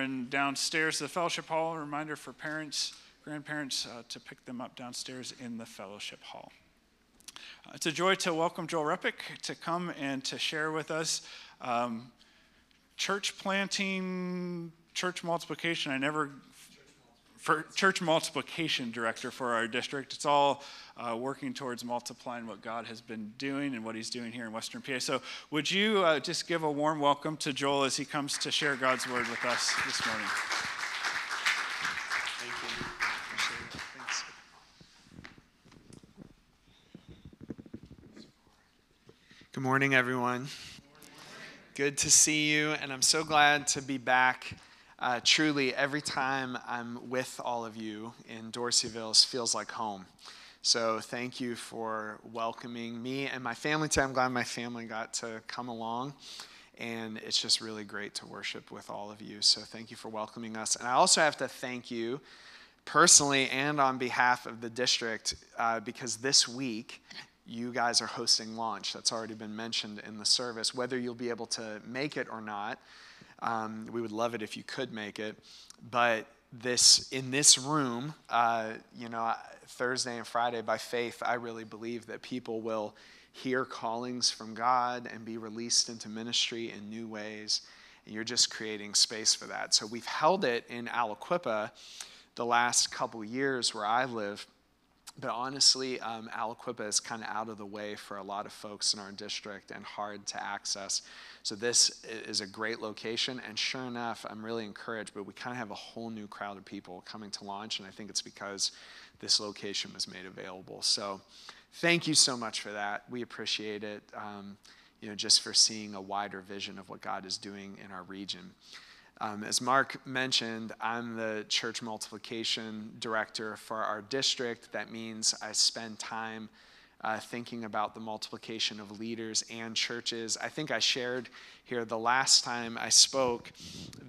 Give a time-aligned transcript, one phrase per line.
[0.00, 1.76] children downstairs the fellowship hall.
[1.76, 6.50] Reminder for parents, grandparents uh, to pick them up downstairs in the fellowship hall.
[7.66, 11.20] Uh, it's a joy to welcome Joel Repic to come and to share with us
[11.60, 12.10] um,
[12.96, 15.92] church planting, church multiplication.
[15.92, 16.30] I never
[17.74, 20.12] church multiplication director for our district.
[20.12, 20.62] It's all
[20.96, 24.52] uh, working towards multiplying what God has been doing and what He's doing here in
[24.52, 24.98] Western PA.
[24.98, 28.50] So, would you uh, just give a warm welcome to Joel as he comes to
[28.50, 30.26] share God's word with us this morning?
[32.38, 32.68] Thank you.
[33.96, 34.24] Thanks.
[39.52, 40.48] Good morning, everyone.
[41.74, 44.56] Good to see you, and I'm so glad to be back
[45.00, 50.04] uh, truly, every time I'm with all of you in Dorseyville it feels like home.
[50.60, 54.02] So thank you for welcoming me and my family today.
[54.02, 56.12] I'm glad my family got to come along.
[56.78, 59.40] And it's just really great to worship with all of you.
[59.40, 60.76] So thank you for welcoming us.
[60.76, 62.20] And I also have to thank you
[62.84, 67.02] personally and on behalf of the district uh, because this week
[67.46, 68.92] you guys are hosting launch.
[68.92, 70.74] That's already been mentioned in the service.
[70.74, 72.78] Whether you'll be able to make it or not,
[73.42, 75.36] um, we would love it if you could make it.
[75.90, 79.32] But this in this room, uh, you know,
[79.66, 82.94] Thursday and Friday, by faith, I really believe that people will
[83.32, 87.62] hear callings from God and be released into ministry in new ways.
[88.04, 89.74] And you're just creating space for that.
[89.74, 91.70] So we've held it in Aliquippa
[92.34, 94.46] the last couple years where I live.
[95.20, 98.52] But honestly, um, Aliquippa is kind of out of the way for a lot of
[98.52, 101.02] folks in our district and hard to access.
[101.42, 105.12] So this is a great location, and sure enough, I'm really encouraged.
[105.14, 107.88] But we kind of have a whole new crowd of people coming to launch, and
[107.88, 108.72] I think it's because
[109.20, 110.80] this location was made available.
[110.82, 111.20] So
[111.74, 113.04] thank you so much for that.
[113.10, 114.02] We appreciate it.
[114.14, 114.56] Um,
[115.00, 118.02] you know, just for seeing a wider vision of what God is doing in our
[118.02, 118.52] region.
[119.22, 124.72] Um, as Mark mentioned, I'm the church multiplication director for our district.
[124.72, 126.48] That means I spend time
[127.02, 130.38] uh, thinking about the multiplication of leaders and churches.
[130.42, 131.28] I think I shared
[131.64, 133.52] here the last time I spoke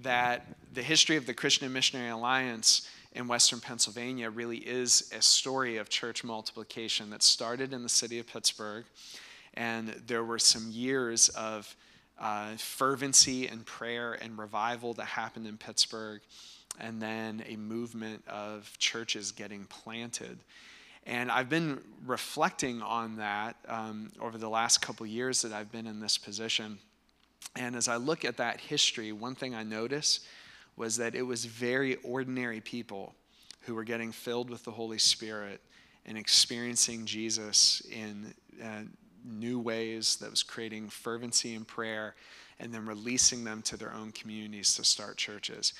[0.00, 5.76] that the history of the Christian Missionary Alliance in Western Pennsylvania really is a story
[5.76, 8.86] of church multiplication that started in the city of Pittsburgh.
[9.54, 11.76] And there were some years of
[12.22, 16.20] uh, fervency and prayer and revival that happened in Pittsburgh,
[16.78, 20.38] and then a movement of churches getting planted.
[21.04, 25.86] And I've been reflecting on that um, over the last couple years that I've been
[25.86, 26.78] in this position.
[27.56, 30.20] And as I look at that history, one thing I notice
[30.76, 33.14] was that it was very ordinary people
[33.62, 35.60] who were getting filled with the Holy Spirit
[36.06, 38.82] and experiencing Jesus in uh,
[39.24, 42.14] new ways that was creating fervency in prayer
[42.58, 45.72] and then releasing them to their own communities to start churches.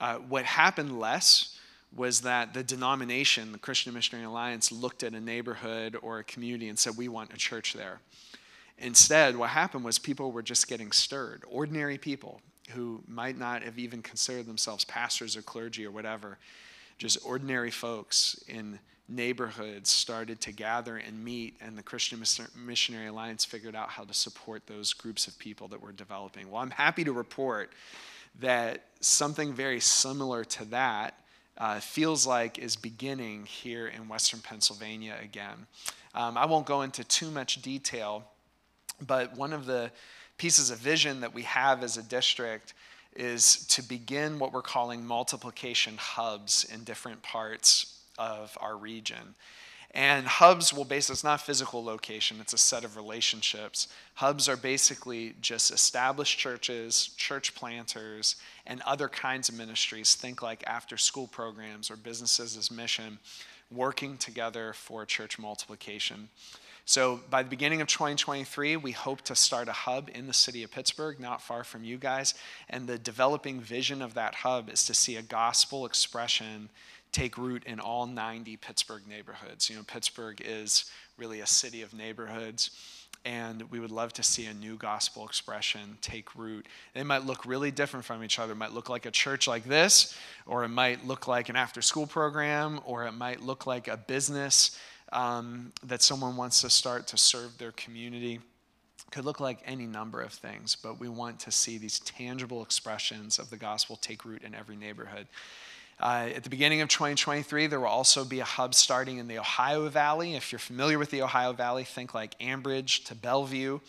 [0.00, 1.58] Uh, what happened less
[1.94, 6.68] was that the denomination, the Christian Missionary Alliance, looked at a neighborhood or a community
[6.68, 8.00] and said, We want a church there.
[8.78, 13.78] Instead, what happened was people were just getting stirred, ordinary people who might not have
[13.78, 16.38] even considered themselves pastors or clergy or whatever,
[16.98, 22.22] just ordinary folks in neighborhoods started to gather and meet, and the Christian
[22.54, 26.50] Missionary Alliance figured out how to support those groups of people that were developing.
[26.50, 27.72] Well, I'm happy to report
[28.40, 31.14] that something very similar to that
[31.56, 35.66] uh, feels like is beginning here in Western Pennsylvania again.
[36.14, 38.24] Um, I won't go into too much detail,
[39.06, 39.90] but one of the
[40.36, 42.74] pieces of vision that we have as a district
[43.16, 49.34] is to begin what we're calling multiplication hubs in different parts of our region.
[49.92, 53.88] And hubs will base it's not physical location, it's a set of relationships.
[54.14, 58.36] Hubs are basically just established churches, church planters,
[58.66, 60.14] and other kinds of ministries.
[60.14, 63.18] Think like after school programs or businesses as mission,
[63.70, 66.28] working together for church multiplication.
[66.84, 70.62] So by the beginning of 2023, we hope to start a hub in the city
[70.62, 72.32] of Pittsburgh, not far from you guys.
[72.70, 76.70] And the developing vision of that hub is to see a gospel expression
[77.12, 79.68] take root in all 90 Pittsburgh neighborhoods.
[79.68, 82.70] You know, Pittsburgh is really a city of neighborhoods,
[83.24, 86.66] and we would love to see a new gospel expression take root.
[86.94, 88.52] They might look really different from each other.
[88.52, 90.16] It might look like a church like this,
[90.46, 93.96] or it might look like an after school program, or it might look like a
[93.96, 94.78] business
[95.12, 98.40] um, that someone wants to start to serve their community
[99.10, 103.38] could look like any number of things, but we want to see these tangible expressions
[103.38, 105.26] of the gospel take root in every neighborhood.
[106.00, 109.38] Uh, at the beginning of 2023, there will also be a hub starting in the
[109.38, 110.36] Ohio Valley.
[110.36, 113.80] If you're familiar with the Ohio Valley, think like Ambridge to Bellevue.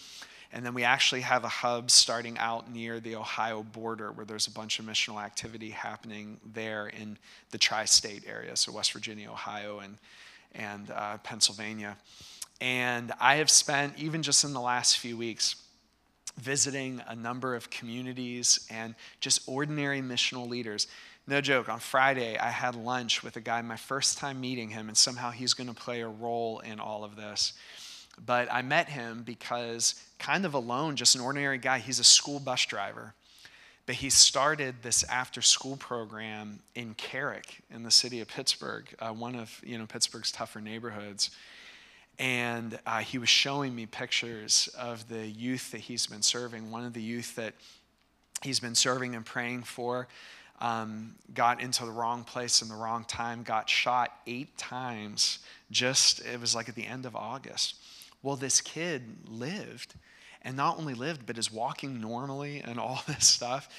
[0.51, 4.47] And then we actually have a hub starting out near the Ohio border where there's
[4.47, 7.19] a bunch of missional activity happening there in
[7.51, 9.97] the tri state area, so West Virginia, Ohio, and,
[10.55, 11.95] and uh, Pennsylvania.
[12.59, 15.55] And I have spent, even just in the last few weeks,
[16.39, 20.87] visiting a number of communities and just ordinary missional leaders.
[21.27, 24.87] No joke, on Friday, I had lunch with a guy, my first time meeting him,
[24.87, 27.53] and somehow he's going to play a role in all of this.
[28.25, 32.39] But I met him because, kind of alone, just an ordinary guy, he's a school
[32.39, 33.13] bus driver.
[33.85, 39.11] But he started this after school program in Carrick in the city of Pittsburgh, uh,
[39.11, 41.31] one of you know, Pittsburgh's tougher neighborhoods
[42.19, 46.69] and uh, he was showing me pictures of the youth that he's been serving.
[46.69, 47.53] One of the youth that
[48.43, 50.09] he's been serving and praying for
[50.59, 55.39] um, got into the wrong place in the wrong time, got shot eight times.
[55.71, 57.75] Just, it was like at the end of August.
[58.21, 59.93] Well, this kid lived,
[60.41, 63.69] and not only lived, but is walking normally and all this stuff.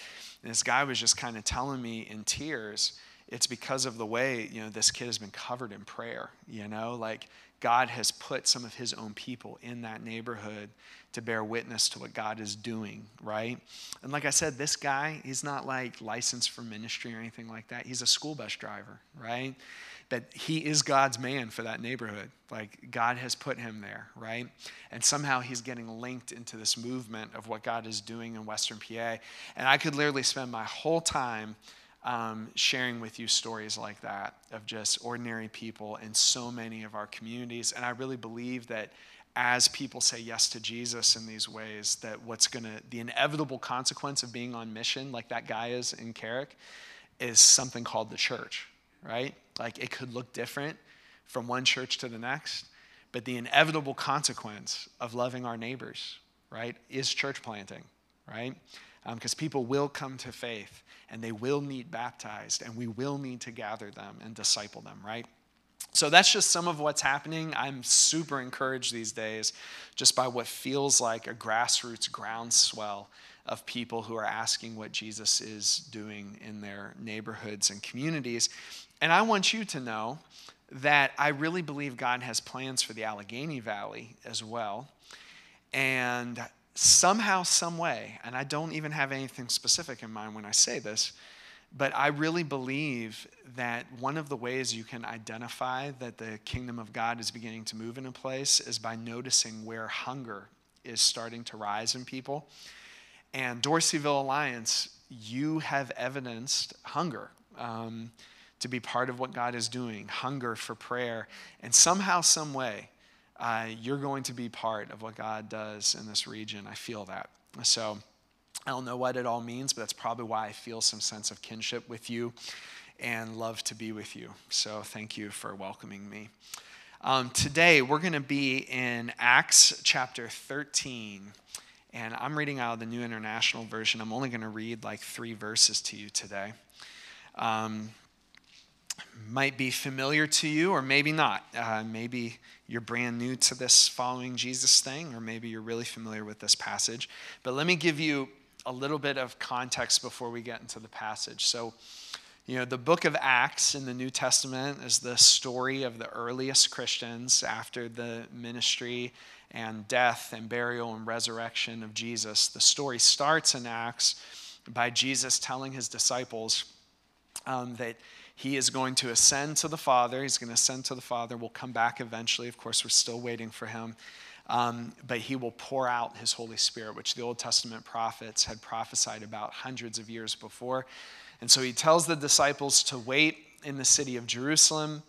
[0.43, 2.99] And this guy was just kind of telling me in tears,
[3.31, 6.67] it's because of the way, you know, this kid has been covered in prayer, you
[6.69, 7.29] know, like
[7.61, 10.71] God has put some of his own people in that neighborhood
[11.13, 13.59] to bear witness to what God is doing, right?
[14.03, 17.69] And like I said, this guy, he's not like licensed for ministry or anything like
[17.69, 17.87] that.
[17.87, 19.55] He's a school bus driver, right?
[20.09, 22.31] But he is God's man for that neighborhood.
[22.51, 24.47] Like God has put him there, right?
[24.91, 28.79] And somehow he's getting linked into this movement of what God is doing in Western
[28.79, 29.19] PA.
[29.57, 31.55] And I could literally spend my whole time
[32.03, 36.95] um, sharing with you stories like that of just ordinary people in so many of
[36.95, 37.73] our communities.
[37.73, 38.91] And I really believe that
[39.37, 43.59] as people say yes to Jesus in these ways, that what's going to, the inevitable
[43.59, 46.57] consequence of being on mission, like that guy is in Carrick,
[47.21, 48.67] is something called the church,
[49.07, 49.35] right?
[49.59, 50.77] Like it could look different
[51.27, 52.67] from one church to the next,
[53.13, 56.19] but the inevitable consequence of loving our neighbors,
[56.51, 57.85] right, is church planting,
[58.29, 58.57] right?
[59.05, 63.19] Because um, people will come to faith and they will need baptized, and we will
[63.19, 65.27] need to gather them and disciple them, right?
[65.93, 67.53] So that's just some of what's happening.
[67.57, 69.53] I'm super encouraged these days
[69.97, 73.11] just by what feels like a grassroots groundswell
[73.47, 78.49] of people who are asking what Jesus is doing in their neighborhoods and communities.
[79.01, 80.21] And I want you to know
[80.71, 84.89] that I really believe God has plans for the Allegheny Valley as well.
[85.73, 86.41] And
[86.81, 90.79] somehow, some way, and I don't even have anything specific in mind when I say
[90.79, 91.13] this,
[91.77, 96.79] but I really believe that one of the ways you can identify that the kingdom
[96.79, 100.49] of God is beginning to move in a place is by noticing where hunger
[100.83, 102.49] is starting to rise in people.
[103.35, 108.11] And Dorseyville Alliance, you have evidenced hunger um,
[108.61, 111.29] to be part of what God is doing, hunger for prayer.
[111.63, 112.89] And somehow, some way,
[113.41, 116.67] uh, you're going to be part of what God does in this region.
[116.71, 117.31] I feel that.
[117.63, 117.99] So
[118.67, 121.31] I don't know what it all means, but that's probably why I feel some sense
[121.31, 122.35] of kinship with you
[123.01, 124.31] and love to be with you.
[124.51, 126.29] So thank you for welcoming me.
[127.01, 131.33] Um, today, we're going to be in Acts chapter 13.
[131.95, 134.03] And I'm reading out of the New International Version.
[134.03, 136.53] I'm only going to read like three verses to you today.
[137.37, 137.89] Um,
[139.29, 141.45] might be familiar to you, or maybe not.
[141.57, 146.25] Uh, maybe you're brand new to this following Jesus thing, or maybe you're really familiar
[146.25, 147.09] with this passage.
[147.43, 148.29] But let me give you
[148.67, 151.47] a little bit of context before we get into the passage.
[151.47, 151.75] So,
[152.47, 156.09] you know, the book of Acts in the New Testament is the story of the
[156.09, 159.13] earliest Christians after the ministry
[159.53, 162.49] and death and burial and resurrection of Jesus.
[162.49, 164.23] The story starts in Acts
[164.69, 166.65] by Jesus telling his disciples
[167.47, 167.97] um, that
[168.41, 170.23] he is going to ascend to the Father.
[170.23, 171.37] He's going to ascend to the Father.
[171.37, 172.49] We'll come back eventually.
[172.49, 173.95] Of course, we're still waiting for him.
[174.47, 178.63] Um, but he will pour out his Holy Spirit, which the Old Testament prophets had
[178.63, 180.87] prophesied about hundreds of years before.
[181.43, 185.03] And so he tells the disciples to wait in the city of Jerusalem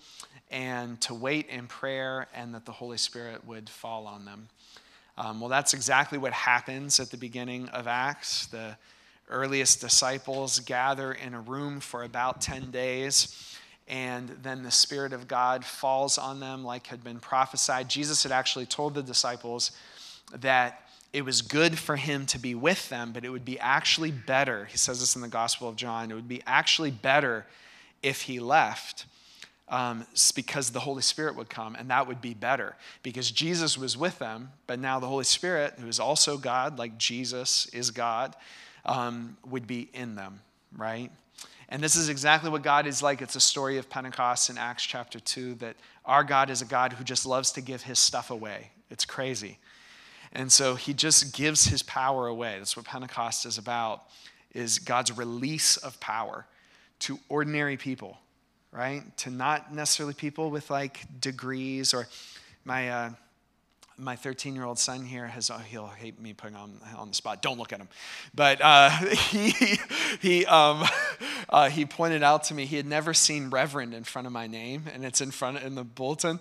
[0.51, 4.49] and to wait in prayer and that the Holy Spirit would fall on them.
[5.17, 8.47] Um, well, that's exactly what happens at the beginning of Acts.
[8.47, 8.75] The
[9.29, 15.27] earliest disciples gather in a room for about 10 days, and then the Spirit of
[15.27, 17.89] God falls on them like had been prophesied.
[17.89, 19.71] Jesus had actually told the disciples
[20.33, 24.11] that it was good for him to be with them, but it would be actually
[24.11, 24.65] better.
[24.65, 27.45] He says this in the Gospel of John it would be actually better
[28.01, 29.05] if he left.
[29.67, 33.95] Um, because the Holy Spirit would come, and that would be better because Jesus was
[33.95, 38.35] with them, but now the Holy Spirit, who is also God, like Jesus is God,
[38.85, 40.41] um, would be in them,
[40.75, 41.11] right?
[41.69, 43.21] And this is exactly what God is like.
[43.21, 46.93] It's a story of Pentecost in Acts chapter 2 that our God is a God
[46.93, 48.71] who just loves to give his stuff away.
[48.89, 49.57] It's crazy.
[50.33, 52.55] And so he just gives his power away.
[52.57, 54.03] That's what Pentecost is about,
[54.53, 56.45] is God's release of power
[56.99, 58.17] to ordinary people,
[58.71, 59.03] right?
[59.19, 62.07] To not necessarily people with like degrees or
[62.63, 63.09] my uh,
[64.01, 67.13] my 13 year old son here has, oh, he'll hate me putting on, on the
[67.13, 67.41] spot.
[67.41, 67.87] Don't look at him.
[68.33, 68.89] But uh,
[69.29, 69.79] he,
[70.19, 70.83] he, um,
[71.49, 74.47] uh, he pointed out to me he had never seen Reverend in front of my
[74.47, 76.39] name, and it's in front in the bulletin.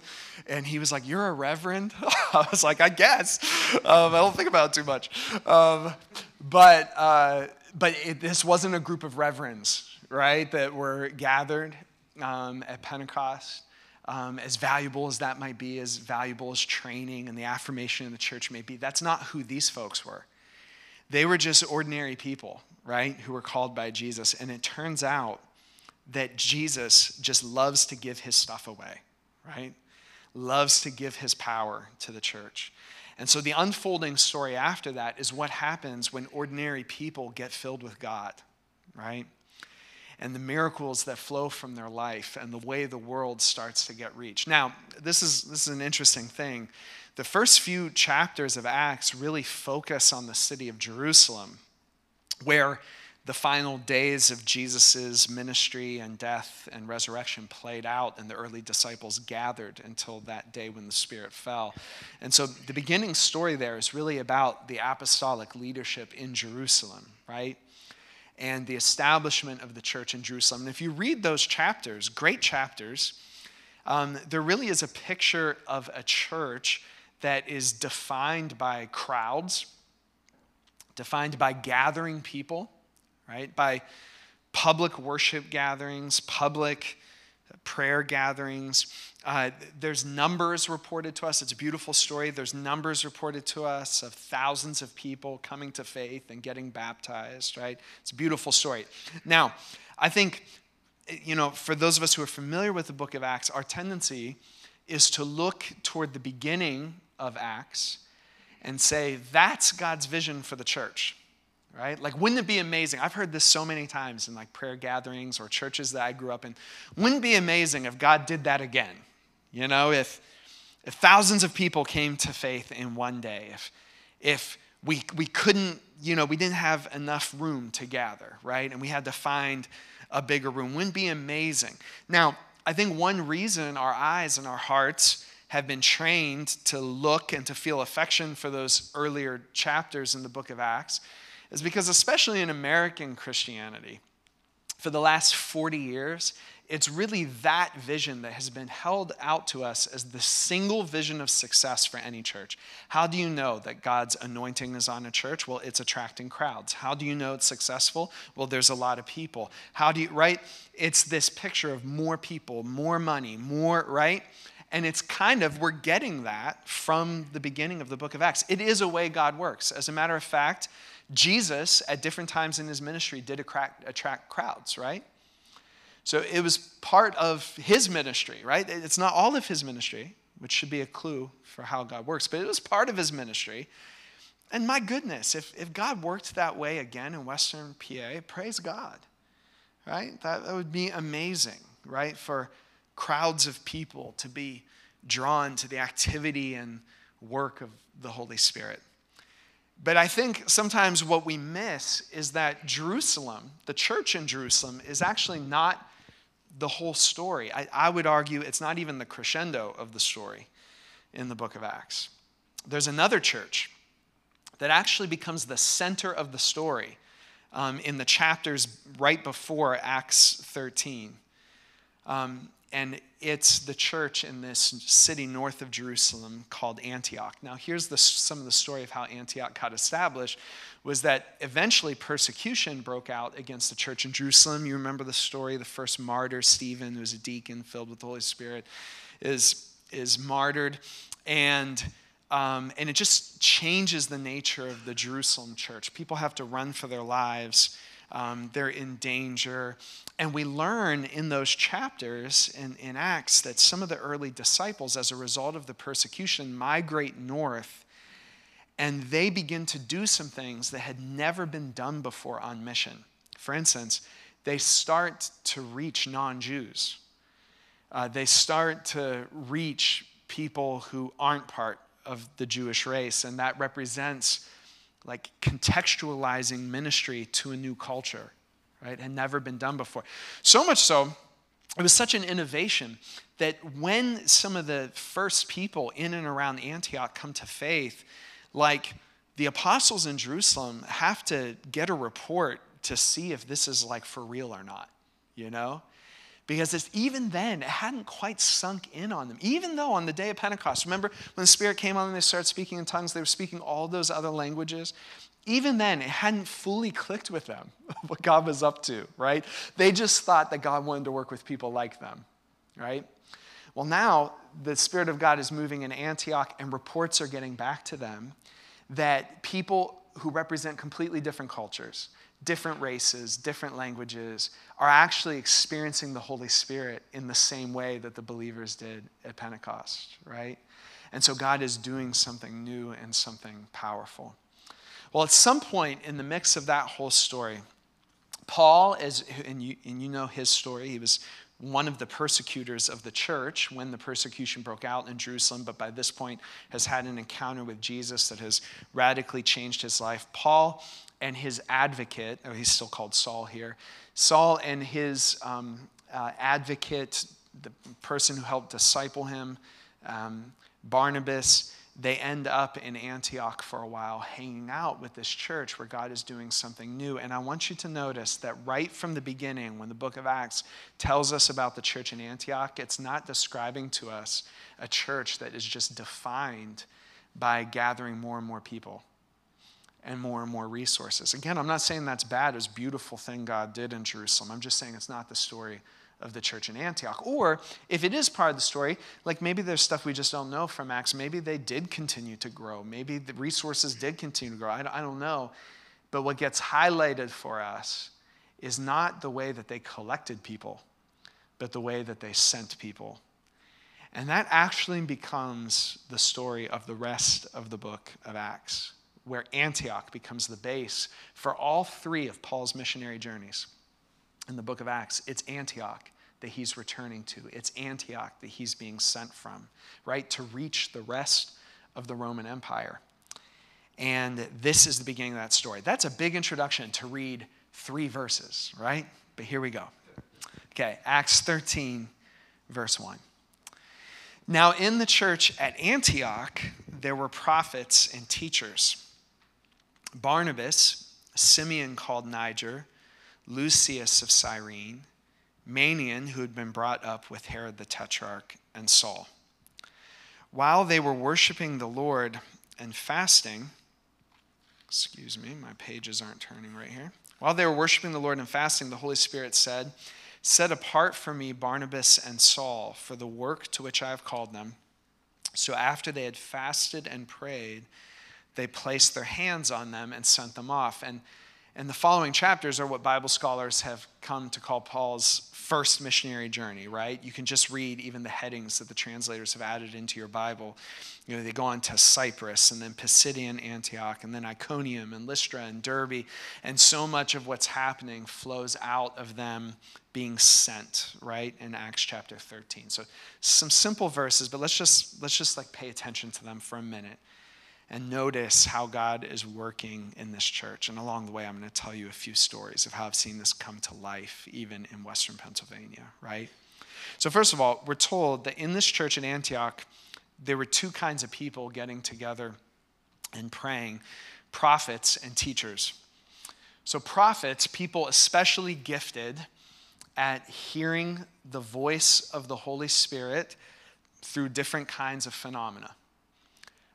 [0.49, 1.95] And he was like, You're a Reverend?
[2.03, 3.39] I was like, I guess.
[3.85, 5.11] Um, I don't think about it too much.
[5.47, 5.93] Um,
[6.41, 7.47] but uh,
[7.79, 11.77] but it, this wasn't a group of reverends, right, that were gathered
[12.21, 13.63] um, at Pentecost
[14.11, 18.13] um, as valuable as that might be, as valuable as training and the affirmation in
[18.13, 20.27] the church may be, that's not who these folks were.
[21.11, 24.35] They were just ordinary people, right, who were called by Jesus.
[24.35, 25.41] And it turns out
[26.11, 29.01] that Jesus just loves to give his stuff away,
[29.47, 29.75] right?
[30.35, 32.73] Loves to give his power to the church.
[33.17, 37.85] And so the unfolding story after that is what happens when ordinary people get filled
[37.85, 38.33] with God,
[38.97, 39.27] right?
[40.21, 43.95] And the miracles that flow from their life and the way the world starts to
[43.95, 44.47] get reached.
[44.47, 46.69] Now, this is, this is an interesting thing.
[47.17, 51.59] The first few chapters of Acts really focus on the city of Jerusalem,
[52.45, 52.81] where
[53.27, 58.63] the final days of Jesus' ministry and death and resurrection played out, and the early
[58.63, 61.75] disciples gathered until that day when the Spirit fell.
[62.21, 67.57] And so the beginning story there is really about the apostolic leadership in Jerusalem, right?
[68.41, 70.63] And the establishment of the church in Jerusalem.
[70.63, 73.13] And if you read those chapters, great chapters,
[73.87, 76.83] um, there really is a picture of a church
[77.21, 79.67] that is defined by crowds,
[80.97, 82.71] defined by gathering people,
[83.29, 83.55] right?
[83.55, 83.83] By
[84.53, 86.99] public worship gatherings, public
[87.65, 89.10] prayer gatherings.
[89.25, 91.43] Uh, there's numbers reported to us.
[91.43, 92.31] It's a beautiful story.
[92.31, 97.59] There's numbers reported to us of thousands of people coming to faith and getting baptized,
[97.59, 97.79] right?
[98.01, 98.87] It's a beautiful story.
[99.25, 99.55] Now,
[99.99, 100.45] I think,
[101.23, 103.63] you know, for those of us who are familiar with the book of Acts, our
[103.63, 104.37] tendency
[104.89, 107.99] is to look toward the beginning of Acts
[108.63, 111.17] and say, that's God's vision for the church
[111.79, 112.01] right?
[112.01, 113.01] Like, wouldn't it be amazing?
[113.01, 116.33] I've heard this so many times in like prayer gatherings or churches that I grew
[116.33, 116.57] up in.
[116.97, 118.97] Wouldn't it be amazing if God did that again?
[119.53, 120.21] You know, if
[120.85, 123.73] if thousands of people came to faith in one day, if
[124.21, 128.71] if we we couldn't, you know, we didn't have enough room to gather, right?
[128.71, 129.67] And we had to find
[130.11, 130.75] a bigger room.
[130.75, 131.77] Wouldn't be amazing?
[132.09, 137.33] Now, I think one reason our eyes and our hearts have been trained to look
[137.33, 141.01] and to feel affection for those earlier chapters in the book of Acts
[141.51, 143.99] is because, especially in American Christianity,
[144.79, 146.35] for the last 40 years,
[146.71, 151.21] it's really that vision that has been held out to us as the single vision
[151.21, 152.57] of success for any church.
[152.91, 155.49] How do you know that God's anointing is on a church?
[155.49, 156.75] Well, it's attracting crowds.
[156.75, 158.13] How do you know it's successful?
[158.37, 159.51] Well, there's a lot of people.
[159.73, 160.39] How do you, right?
[160.73, 164.23] It's this picture of more people, more money, more, right?
[164.71, 168.45] And it's kind of, we're getting that from the beginning of the book of Acts.
[168.49, 169.73] It is a way God works.
[169.73, 170.69] As a matter of fact,
[171.13, 175.03] Jesus, at different times in his ministry, did attract, attract crowds, right?
[176.05, 178.69] So it was part of his ministry, right?
[178.69, 182.27] It's not all of his ministry, which should be a clue for how God works,
[182.27, 183.69] but it was part of his ministry.
[184.51, 188.99] And my goodness, if, if God worked that way again in Western PA, praise God,
[189.87, 190.21] right?
[190.23, 192.17] That, that would be amazing, right?
[192.17, 192.51] For
[192.97, 194.65] crowds of people to be
[195.07, 196.81] drawn to the activity and
[197.21, 198.81] work of the Holy Spirit.
[199.83, 205.01] But I think sometimes what we miss is that Jerusalem, the church in Jerusalem, is
[205.01, 205.90] actually not
[206.59, 207.53] the whole story.
[207.53, 210.47] I, I, would argue it's not even the crescendo of the story
[211.15, 212.09] in the book of Acts.
[212.67, 213.71] There's another church
[214.59, 216.99] that actually becomes the center of the story
[217.53, 221.15] um, in the chapters right before Acts 13.
[222.07, 227.37] Um, and it's the church in this city north of Jerusalem called Antioch.
[227.43, 230.39] Now, here's the, some of the story of how Antioch got established
[230.83, 234.65] was that eventually persecution broke out against the church in Jerusalem.
[234.65, 238.07] You remember the story, the first martyr, Stephen, who was a deacon filled with the
[238.07, 238.65] Holy Spirit,
[239.21, 240.79] is, is martyred.
[241.27, 241.83] And
[242.31, 245.93] um, and it just changes the nature of the Jerusalem church.
[245.95, 247.77] People have to run for their lives
[248.13, 249.77] um, they're in danger.
[250.19, 254.97] And we learn in those chapters in, in Acts that some of the early disciples,
[254.97, 257.85] as a result of the persecution, migrate north
[258.81, 263.05] and they begin to do some things that had never been done before on mission.
[263.37, 264.01] For instance,
[264.45, 266.97] they start to reach non Jews,
[267.93, 273.59] uh, they start to reach people who aren't part of the Jewish race, and that
[273.59, 274.49] represents
[275.05, 278.33] like contextualizing ministry to a new culture,
[278.83, 278.99] right?
[278.99, 280.05] Had never been done before.
[280.41, 281.15] So much so,
[281.77, 282.99] it was such an innovation
[283.37, 288.05] that when some of the first people in and around Antioch come to faith,
[288.53, 288.95] like
[289.37, 294.05] the apostles in Jerusalem have to get a report to see if this is like
[294.05, 294.89] for real or not,
[295.35, 295.83] you know?
[296.47, 299.39] Because it's, even then, it hadn't quite sunk in on them.
[299.41, 302.21] Even though on the day of Pentecost, remember when the Spirit came on them, they
[302.21, 304.93] started speaking in tongues, they were speaking all those other languages.
[305.47, 307.71] Even then, it hadn't fully clicked with them
[308.09, 309.45] what God was up to, right?
[309.77, 312.25] They just thought that God wanted to work with people like them,
[312.77, 313.07] right?
[313.75, 317.85] Well, now the Spirit of God is moving in Antioch, and reports are getting back
[317.87, 318.33] to them
[318.91, 322.09] that people who represent completely different cultures,
[322.45, 328.15] different races, different languages, are actually experiencing the Holy Spirit in the same way that
[328.15, 330.59] the believers did at Pentecost, right?
[331.13, 334.35] And so God is doing something new and something powerful.
[335.13, 337.59] Well, at some point in the mix of that whole story,
[338.47, 341.21] Paul, is, and you, and you know his story, he was
[341.61, 345.77] one of the persecutors of the church when the persecution broke out in Jerusalem, but
[345.77, 346.41] by this point
[346.71, 348.63] has had an encounter with Jesus that has
[348.95, 350.27] radically changed his life.
[350.33, 350.83] Paul
[351.21, 353.77] and his advocate, or he's still called Saul here,
[354.15, 357.27] Saul and his um, uh, advocate,
[357.63, 359.59] the person who helped disciple him,
[360.07, 360.53] um,
[360.85, 365.87] Barnabas, they end up in Antioch for a while, hanging out with this church where
[365.87, 367.19] God is doing something new.
[367.19, 370.27] And I want you to notice that right from the beginning, when the book of
[370.27, 370.65] Acts
[370.97, 374.45] tells us about the church in Antioch, it's not describing to us
[374.79, 376.85] a church that is just defined
[377.37, 379.03] by gathering more and more people
[380.03, 381.35] and more and more resources.
[381.35, 382.57] Again, I'm not saying that's bad.
[382.57, 384.51] It's a beautiful thing God did in Jerusalem.
[384.51, 385.81] I'm just saying it's not the story
[386.21, 387.27] of the church in Antioch.
[387.27, 390.51] Or if it is part of the story, like maybe there's stuff we just don't
[390.51, 391.15] know from Acts.
[391.15, 392.83] Maybe they did continue to grow.
[392.83, 394.71] Maybe the resources did continue to grow.
[394.71, 395.51] I don't know.
[396.11, 398.11] But what gets highlighted for us
[398.61, 400.83] is not the way that they collected people,
[401.59, 403.21] but the way that they sent people.
[404.13, 408.93] And that actually becomes the story of the rest of the book of Acts
[409.25, 413.67] where Antioch becomes the base for all three of Paul's missionary journeys
[414.49, 415.23] in the book of Acts.
[415.27, 419.69] It's Antioch that he's returning to, it's Antioch that he's being sent from,
[420.05, 421.53] right, to reach the rest
[421.95, 423.01] of the Roman Empire.
[423.99, 425.83] And this is the beginning of that story.
[425.83, 429.07] That's a big introduction to read three verses, right?
[429.37, 429.85] But here we go.
[430.73, 432.09] Okay, Acts 13,
[432.71, 433.19] verse 1.
[434.49, 436.61] Now, in the church at Antioch,
[437.01, 439.07] there were prophets and teachers
[440.13, 442.87] Barnabas, Simeon called Niger,
[443.51, 445.03] Lucius of Cyrene,
[445.69, 449.29] Manaen, who had been brought up with Herod the Tetrarch, and Saul.
[450.53, 452.41] While they were worshiping the Lord
[452.79, 453.71] and fasting,
[454.87, 457.13] excuse me, my pages aren't turning right here.
[457.41, 459.93] While they were worshiping the Lord and fasting, the Holy Spirit said,
[460.43, 464.53] Set apart for me Barnabas and Saul for the work to which I have called
[464.53, 464.75] them.
[465.55, 467.85] So after they had fasted and prayed,
[468.55, 471.03] they placed their hands on them and sent them off.
[471.03, 471.21] And,
[471.77, 476.49] and the following chapters are what Bible scholars have come to call Paul's first missionary
[476.49, 477.23] journey, right?
[477.23, 480.77] You can just read even the headings that the translators have added into your Bible.
[481.29, 485.29] You know, they go on to Cyprus and then Pisidian Antioch and then Iconium and
[485.29, 486.25] Lystra and Derbe.
[486.65, 489.75] And so much of what's happening flows out of them
[490.13, 491.55] being sent, right?
[491.61, 492.89] In Acts chapter 13.
[492.89, 493.05] So
[493.41, 496.83] some simple verses, but let's just let's just like pay attention to them for a
[496.83, 497.19] minute
[497.91, 500.89] and notice how God is working in this church.
[500.89, 503.17] And along the way, I'm going to tell you a few stories of how I've
[503.17, 506.49] seen this come to life, even in Western Pennsylvania, right?
[507.19, 509.85] So, first of all, we're told that in this church in Antioch,
[510.43, 512.55] there were two kinds of people getting together
[513.33, 514.01] and praying
[514.53, 515.95] prophets and teachers.
[516.85, 519.47] So, prophets, people especially gifted
[520.17, 523.57] at hearing the voice of the Holy Spirit
[524.23, 525.91] through different kinds of phenomena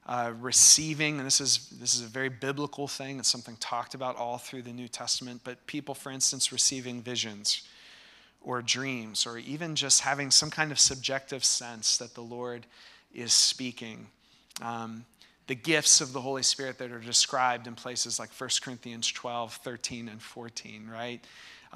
[0.05, 4.15] uh, receiving, and this is, this is a very biblical thing, it's something talked about
[4.17, 7.63] all through the New Testament, but people, for instance, receiving visions
[8.41, 12.67] or dreams, or even just having some kind of subjective sense that the Lord
[13.13, 14.07] is speaking.
[14.61, 15.05] Um,
[15.47, 19.53] the gifts of the Holy Spirit that are described in places like 1 Corinthians 12,
[19.55, 21.23] 13, and 14, right?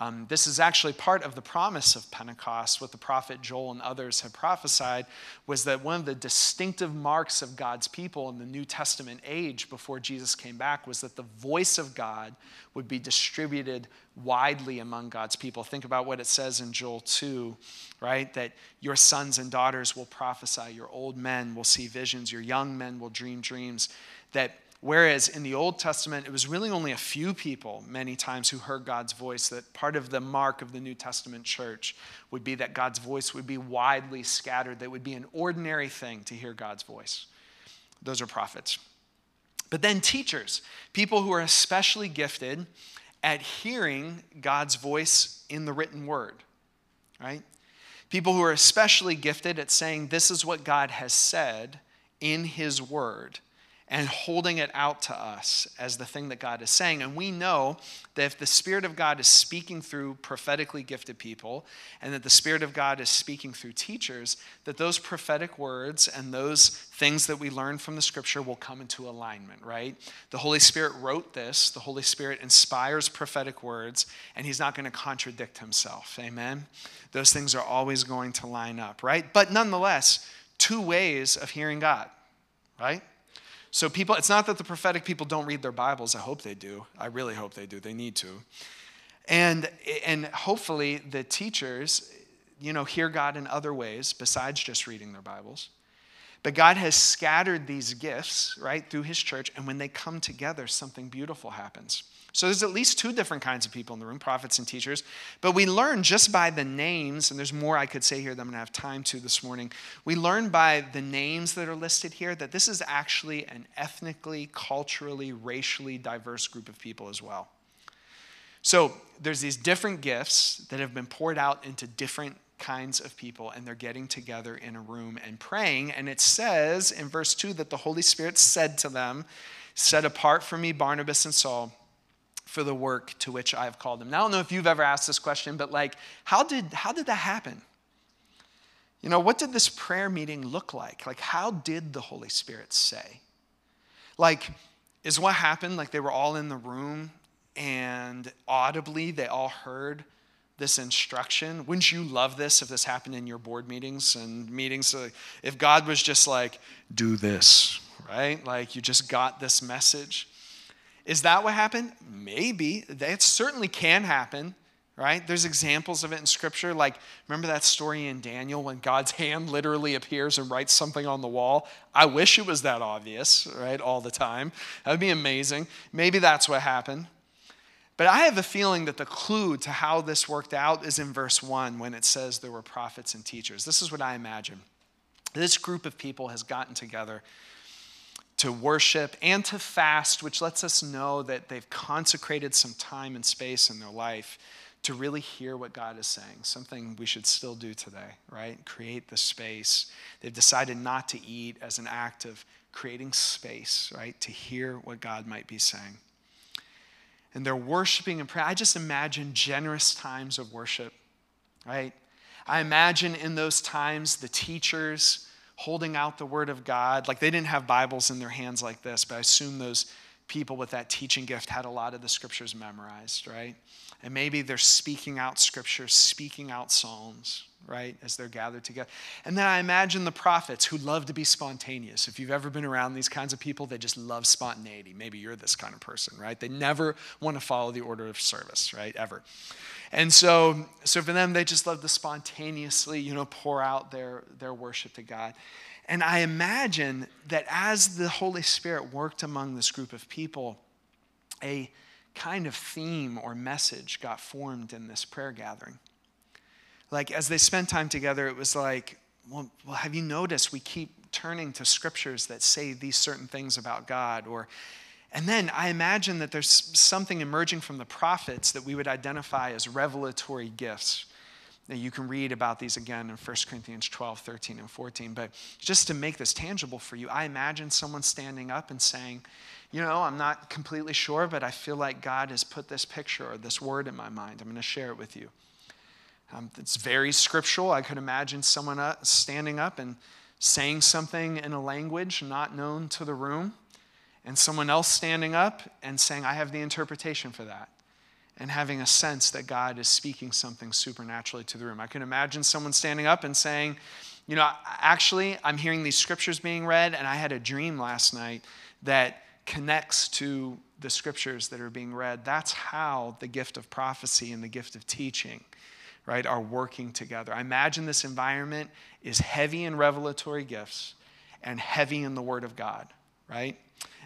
[0.01, 2.79] Um, this is actually part of the promise of Pentecost.
[2.79, 5.05] What the prophet Joel and others had prophesied
[5.45, 9.69] was that one of the distinctive marks of God's people in the New Testament age
[9.69, 12.33] before Jesus came back was that the voice of God
[12.73, 15.65] would be distributed widely among God's people.
[15.65, 17.57] Think about what it says in Joel 2,
[17.99, 18.33] right?
[18.35, 22.77] That your sons and daughters will prophesy, your old men will see visions, your young
[22.77, 23.89] men will dream dreams.
[24.31, 28.49] That Whereas in the Old Testament, it was really only a few people, many times,
[28.49, 29.49] who heard God's voice.
[29.49, 31.97] That part of the mark of the New Testament church
[32.31, 35.89] would be that God's voice would be widely scattered, that it would be an ordinary
[35.89, 37.25] thing to hear God's voice.
[38.01, 38.79] Those are prophets.
[39.69, 40.61] But then teachers,
[40.93, 42.65] people who are especially gifted
[43.21, 46.35] at hearing God's voice in the written word,
[47.21, 47.43] right?
[48.09, 51.81] People who are especially gifted at saying, This is what God has said
[52.21, 53.39] in His word
[53.89, 57.01] and holding it out to us as the thing that God is saying.
[57.01, 57.77] And we know
[58.13, 61.65] that if the Spirit of God is speaking through prophetically gifted people,
[61.99, 66.31] and that the Spirit of God is speaking through teachers, that those prophetic words and
[66.31, 69.95] those things that we learn from the Scripture will come into alignment, right?
[70.29, 74.85] The Holy Spirit wrote this, the Holy Spirit inspires prophetic words, and He's not going
[74.85, 76.19] to contradict Himself.
[76.21, 76.67] Amen?
[77.11, 79.33] Those things are always going to line up, right?
[79.33, 82.07] But nonetheless, two ways of hearing God,
[82.79, 83.01] right?
[83.71, 86.15] So people, it's not that the prophetic people don't read their Bibles.
[86.15, 86.85] I hope they do.
[86.97, 87.79] I really hope they do.
[87.79, 88.41] They need to.
[89.27, 89.69] And
[90.05, 92.11] and hopefully the teachers,
[92.59, 95.69] you know, hear God in other ways besides just reading their Bibles.
[96.41, 100.67] But God has scattered these gifts, right, through his church, and when they come together,
[100.67, 102.03] something beautiful happens.
[102.31, 105.03] So there's at least two different kinds of people in the room, prophets and teachers.
[105.41, 108.41] But we learn just by the names, and there's more I could say here that
[108.41, 109.71] I'm going to have time to this morning.
[110.05, 114.49] We learn by the names that are listed here that this is actually an ethnically,
[114.53, 117.49] culturally, racially diverse group of people as well.
[118.61, 123.51] So there's these different gifts that have been poured out into different kinds of people,
[123.51, 125.91] and they're getting together in a room and praying.
[125.91, 129.25] And it says in verse 2 that the Holy Spirit said to them,
[129.73, 131.73] Set apart for me Barnabas and Saul
[132.45, 134.09] for the work to which I have called them.
[134.09, 136.91] Now, I don't know if you've ever asked this question, but like, how did, how
[136.91, 137.61] did that happen?
[139.01, 141.05] You know, what did this prayer meeting look like?
[141.05, 143.21] Like, how did the Holy Spirit say?
[144.17, 144.51] Like,
[145.03, 147.11] is what happened like they were all in the room
[147.55, 150.03] and audibly they all heard
[150.59, 151.65] this instruction?
[151.65, 154.95] Wouldn't you love this if this happened in your board meetings and meetings?
[155.41, 156.59] If God was just like,
[156.93, 158.43] do this, right?
[158.45, 160.27] Like, you just got this message.
[161.05, 161.93] Is that what happened?
[162.07, 162.81] Maybe.
[162.89, 164.53] That certainly can happen,
[164.95, 165.25] right?
[165.25, 166.73] There's examples of it in Scripture.
[166.73, 171.21] Like, remember that story in Daniel when God's hand literally appears and writes something on
[171.21, 171.67] the wall?
[171.95, 174.51] I wish it was that obvious, right, all the time.
[174.85, 175.67] That would be amazing.
[175.91, 177.07] Maybe that's what happened.
[177.99, 181.11] But I have a feeling that the clue to how this worked out is in
[181.11, 183.65] verse 1 when it says there were prophets and teachers.
[183.65, 184.61] This is what I imagine.
[185.33, 187.21] This group of people has gotten together
[188.37, 193.25] to worship and to fast, which lets us know that they've consecrated some time and
[193.25, 194.39] space in their life
[194.83, 198.65] to really hear what God is saying, something we should still do today, right?
[198.65, 199.91] Create the space.
[200.21, 205.01] They've decided not to eat as an act of creating space, right, to hear what
[205.01, 205.97] God might be saying.
[207.33, 208.47] And they're worshiping and praying.
[208.47, 210.93] I just imagine generous times of worship,
[211.65, 211.93] right?
[212.47, 217.07] I imagine in those times the teachers holding out the word of God.
[217.07, 219.93] Like they didn't have Bibles in their hands like this, but I assume those
[220.29, 223.55] people with that teaching gift had a lot of the scriptures memorized, right?
[224.01, 228.89] And maybe they're speaking out scriptures, speaking out psalms, right, as they're gathered together.
[229.25, 232.07] And then I imagine the prophets who love to be spontaneous.
[232.07, 234.93] If you've ever been around these kinds of people, they just love spontaneity.
[234.97, 236.39] Maybe you're this kind of person, right?
[236.39, 239.21] They never want to follow the order of service, right, ever.
[239.91, 244.23] And so, so for them, they just love to spontaneously, you know, pour out their,
[244.39, 245.33] their worship to God.
[245.87, 250.59] And I imagine that as the Holy Spirit worked among this group of people,
[251.43, 251.71] a
[252.13, 255.79] kind of theme or message got formed in this prayer gathering.
[256.91, 258.97] Like as they spent time together, it was like,
[259.29, 263.57] well, well have you noticed we keep turning to scriptures that say these certain things
[263.57, 264.27] about God?
[264.27, 264.47] Or
[265.11, 269.51] and then I imagine that there's something emerging from the prophets that we would identify
[269.51, 271.05] as revelatory gifts.
[271.67, 275.13] Now, you can read about these again in 1 Corinthians 12, 13, and 14.
[275.13, 279.21] But just to make this tangible for you, I imagine someone standing up and saying,
[279.71, 283.31] You know, I'm not completely sure, but I feel like God has put this picture
[283.31, 284.41] or this word in my mind.
[284.41, 285.29] I'm going to share it with you.
[286.33, 287.71] Um, it's very scriptural.
[287.71, 289.95] I could imagine someone standing up and
[290.39, 293.53] saying something in a language not known to the room
[294.25, 297.69] and someone else standing up and saying, I have the interpretation for that.
[298.37, 301.79] and having a sense that God is speaking something supernaturally to the room.
[301.79, 303.77] I can imagine someone standing up and saying,
[304.27, 308.13] You know, actually, I'm hearing these scriptures being read, and I had a dream last
[308.13, 308.45] night
[308.83, 312.23] that connects to the scriptures that are being read.
[312.23, 315.43] That's how the gift of prophecy and the gift of teaching,
[316.09, 317.31] right, are working together.
[317.31, 318.71] I imagine this environment
[319.03, 320.95] is heavy in revelatory gifts
[321.43, 322.87] and heavy in the Word of God,
[323.29, 323.55] right?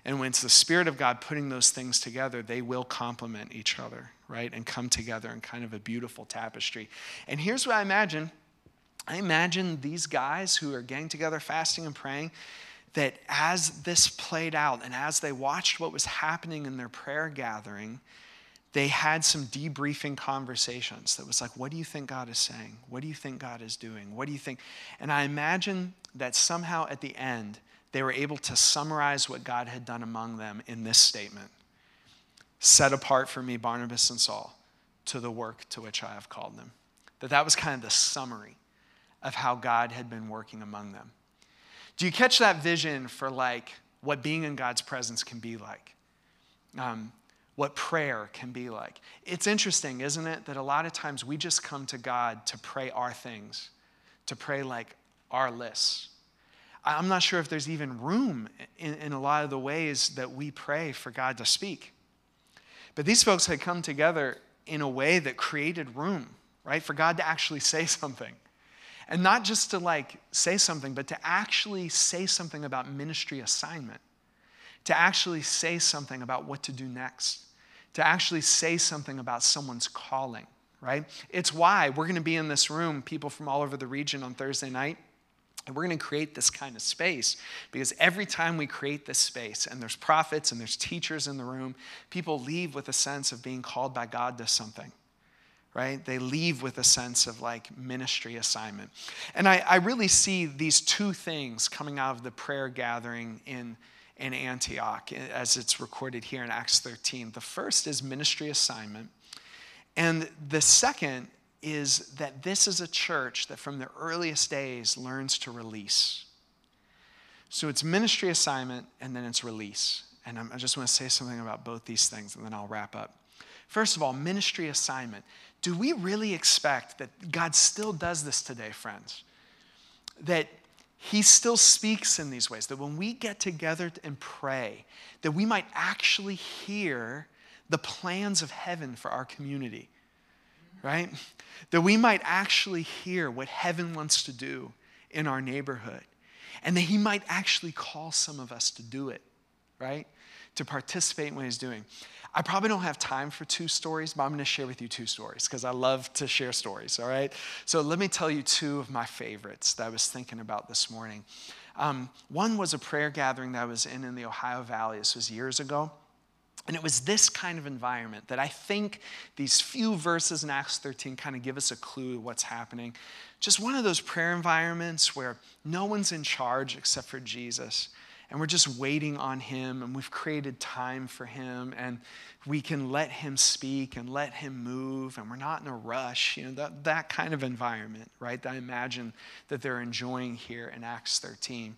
[0.03, 3.79] And when it's the Spirit of God putting those things together, they will complement each
[3.79, 4.51] other, right?
[4.53, 6.89] And come together in kind of a beautiful tapestry.
[7.25, 8.31] And here's what I imagine
[9.07, 12.31] I imagine these guys who are getting together, fasting and praying,
[12.95, 17.29] that as this played out and as they watched what was happening in their prayer
[17.29, 18.01] gathering,
[18.73, 22.77] they had some debriefing conversations that was like, What do you think God is saying?
[22.89, 24.15] What do you think God is doing?
[24.15, 24.59] What do you think?
[24.99, 27.59] And I imagine that somehow at the end,
[27.91, 31.49] they were able to summarize what God had done among them in this statement
[32.59, 34.57] Set apart for me Barnabas and Saul
[35.03, 36.71] to the work to which I have called them.
[37.19, 38.55] That that was kind of the summary
[39.21, 41.11] of how God had been working among them.
[41.97, 45.93] Do you catch that vision for like what being in God's presence can be like?
[46.79, 47.11] Um,
[47.55, 48.99] what prayer can be like.
[49.25, 52.57] It's interesting, isn't it, that a lot of times we just come to God to
[52.57, 53.69] pray our things,
[54.25, 54.95] to pray like
[55.29, 56.09] our lists.
[56.83, 60.31] I'm not sure if there's even room in, in a lot of the ways that
[60.31, 61.93] we pray for God to speak.
[62.95, 66.29] But these folks had come together in a way that created room,
[66.63, 68.33] right, for God to actually say something.
[69.07, 74.01] And not just to like say something, but to actually say something about ministry assignment,
[74.85, 77.45] to actually say something about what to do next,
[77.93, 80.47] to actually say something about someone's calling,
[80.81, 81.05] right?
[81.29, 84.23] It's why we're going to be in this room, people from all over the region
[84.23, 84.97] on Thursday night.
[85.65, 87.37] And we're going to create this kind of space
[87.71, 91.45] because every time we create this space, and there's prophets and there's teachers in the
[91.45, 91.73] room,
[92.09, 94.91] people leave with a sense of being called by God to something,
[95.73, 96.03] right?
[96.03, 98.89] They leave with a sense of like ministry assignment.
[99.35, 103.77] And I, I really see these two things coming out of the prayer gathering in,
[104.17, 107.31] in Antioch eh, as it's recorded here in Acts 13.
[107.31, 109.09] The first is ministry assignment,
[109.95, 111.27] and the second
[111.61, 116.25] is that this is a church that from the earliest days learns to release.
[117.49, 120.03] So it's ministry assignment and then it's release.
[120.25, 122.95] And i just want to say something about both these things and then I'll wrap
[122.95, 123.15] up.
[123.67, 125.23] First of all, ministry assignment.
[125.61, 129.23] Do we really expect that God still does this today, friends?
[130.21, 130.47] That
[131.11, 134.85] he still speaks in these ways, that when we get together and pray,
[135.21, 137.27] that we might actually hear
[137.69, 139.89] the plans of heaven for our community
[140.83, 141.09] right?
[141.71, 144.73] That we might actually hear what heaven wants to do
[145.09, 146.03] in our neighborhood.
[146.61, 149.21] And that He might actually call some of us to do it,
[149.79, 150.05] right?
[150.55, 151.85] To participate in what He's doing.
[152.35, 154.87] I probably don't have time for two stories, but I'm going to share with you
[154.87, 157.31] two stories because I love to share stories, all right?
[157.65, 160.89] So let me tell you two of my favorites that I was thinking about this
[160.89, 161.23] morning.
[161.75, 164.97] Um, one was a prayer gathering that I was in in the Ohio Valley.
[164.97, 165.91] This was years ago.
[166.65, 169.01] And it was this kind of environment that I think
[169.35, 172.95] these few verses in Acts 13 kind of give us a clue what's happening.
[173.41, 177.89] Just one of those prayer environments where no one's in charge except for Jesus.
[178.33, 181.99] And we're just waiting on him, and we've created time for him, and
[182.47, 186.35] we can let him speak and let him move, and we're not in a rush.
[186.35, 188.41] You know, that, that kind of environment, right?
[188.41, 189.13] That I imagine
[189.49, 191.75] that they're enjoying here in Acts 13.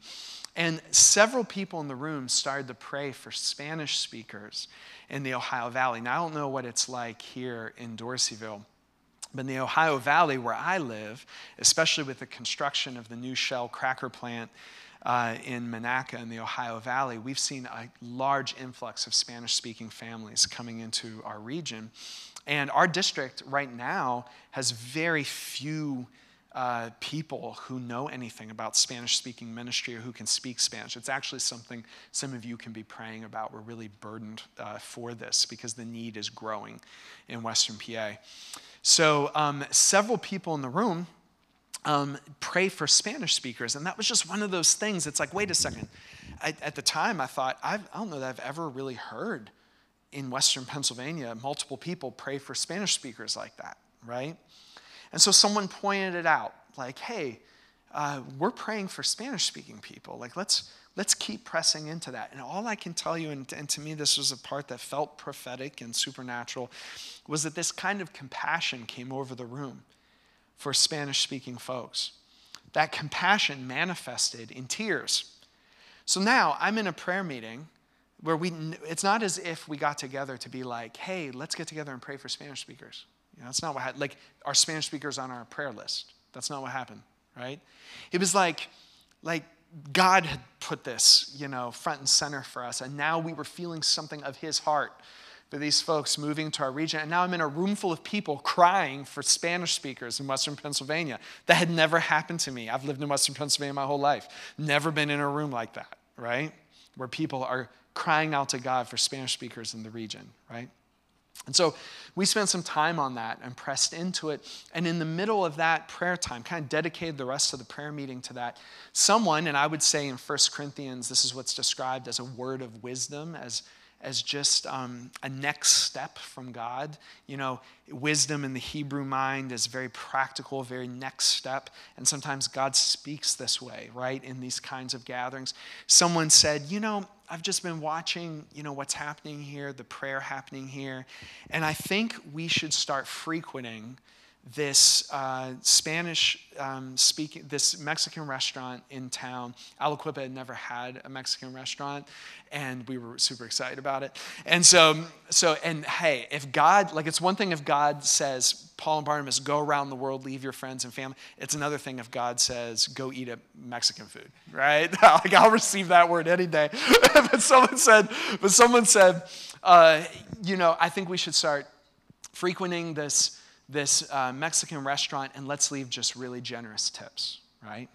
[0.56, 4.70] And several people in the room started to pray for Spanish speakers
[5.10, 6.00] in the Ohio Valley.
[6.00, 8.64] Now, I don't know what it's like here in Dorseyville.
[9.34, 11.26] But in the Ohio Valley, where I live,
[11.60, 14.50] especially with the construction of the new Shell cracker plant
[15.06, 19.90] uh, in Monaca in the Ohio Valley, we've seen a large influx of Spanish speaking
[19.90, 21.92] families coming into our region.
[22.48, 26.08] And our district right now has very few
[26.54, 30.96] uh, people who know anything about Spanish speaking ministry or who can speak Spanish.
[30.96, 33.54] It's actually something some of you can be praying about.
[33.54, 36.80] We're really burdened uh, for this because the need is growing
[37.28, 38.14] in Western PA.
[38.82, 41.08] So, um, several people in the room
[41.86, 45.08] um, pray for Spanish speakers, and that was just one of those things.
[45.08, 45.88] It's like, wait a second.
[46.42, 48.96] I, at the time, I thought, I've, I do not know that I've ever really
[48.96, 49.52] heard
[50.12, 54.36] in Western Pennsylvania multiple people pray for Spanish speakers like that, right?
[55.12, 57.40] And so someone pointed it out, like, hey,
[57.94, 60.18] uh, we're praying for Spanish speaking people.
[60.18, 62.32] Like, let's, let's keep pressing into that.
[62.32, 64.80] And all I can tell you, and, and to me, this was a part that
[64.80, 66.72] felt prophetic and supernatural,
[67.28, 69.84] was that this kind of compassion came over the room
[70.58, 72.12] for Spanish speaking folks.
[72.74, 75.32] That compassion manifested in tears.
[76.06, 77.68] So now I'm in a prayer meeting
[78.22, 78.52] where we,
[78.88, 82.02] it's not as if we got together to be like, hey, let's get together and
[82.02, 83.06] pray for Spanish speakers.
[83.36, 84.02] You know, that's not what happened.
[84.02, 86.14] Like, our Spanish speakers on our prayer list.
[86.34, 87.02] That's not what happened,
[87.38, 87.60] right?
[88.12, 88.68] It was like,
[89.24, 89.44] like
[89.92, 93.44] God had put this, you know, front and center for us, and now we were
[93.44, 94.94] feeling something of His heart
[95.50, 97.02] for these folks moving to our region.
[97.02, 100.56] And now I'm in a room full of people crying for Spanish speakers in Western
[100.56, 101.20] Pennsylvania.
[101.46, 102.70] That had never happened to me.
[102.70, 104.28] I've lived in Western Pennsylvania my whole life.
[104.58, 106.52] Never been in a room like that, right?
[106.96, 110.70] Where people are crying out to God for Spanish speakers in the region, right?
[111.46, 111.76] And so
[112.16, 114.42] we spent some time on that and pressed into it.
[114.74, 117.66] And in the middle of that prayer time, kind of dedicated the rest of the
[117.66, 118.58] prayer meeting to that.
[118.94, 122.62] Someone, and I would say in 1 Corinthians, this is what's described as a word
[122.62, 123.64] of wisdom, as
[124.06, 126.98] as just um, a next step from God.
[127.26, 131.72] You know, wisdom in the Hebrew mind is very practical, very next step.
[131.98, 135.56] And sometimes God speaks this way, right, in these kinds of gatherings.
[135.88, 140.20] Someone said, You know, I've just been watching, you know, what's happening here, the prayer
[140.20, 141.08] happening here.
[141.50, 143.98] And I think we should start frequenting
[144.54, 149.56] this uh, Spanish um, speaking, this Mexican restaurant in town.
[149.82, 152.08] Aliquippa had never had a Mexican restaurant,
[152.52, 154.18] and we were super excited about it.
[154.46, 159.00] And so, so, and hey, if God, like, it's one thing if God says, Paul
[159.00, 161.18] and Barnabas, go around the world, leave your friends and family.
[161.38, 164.92] It's another thing if God says, go eat a Mexican food, right?
[165.02, 166.70] like, I'll receive that word any day.
[167.14, 168.10] but someone said,
[168.42, 169.24] but someone said,
[169.64, 170.04] uh,
[170.44, 171.66] you know, I think we should start
[172.32, 177.90] frequenting this this uh, Mexican restaurant and let's leave just really generous tips, right?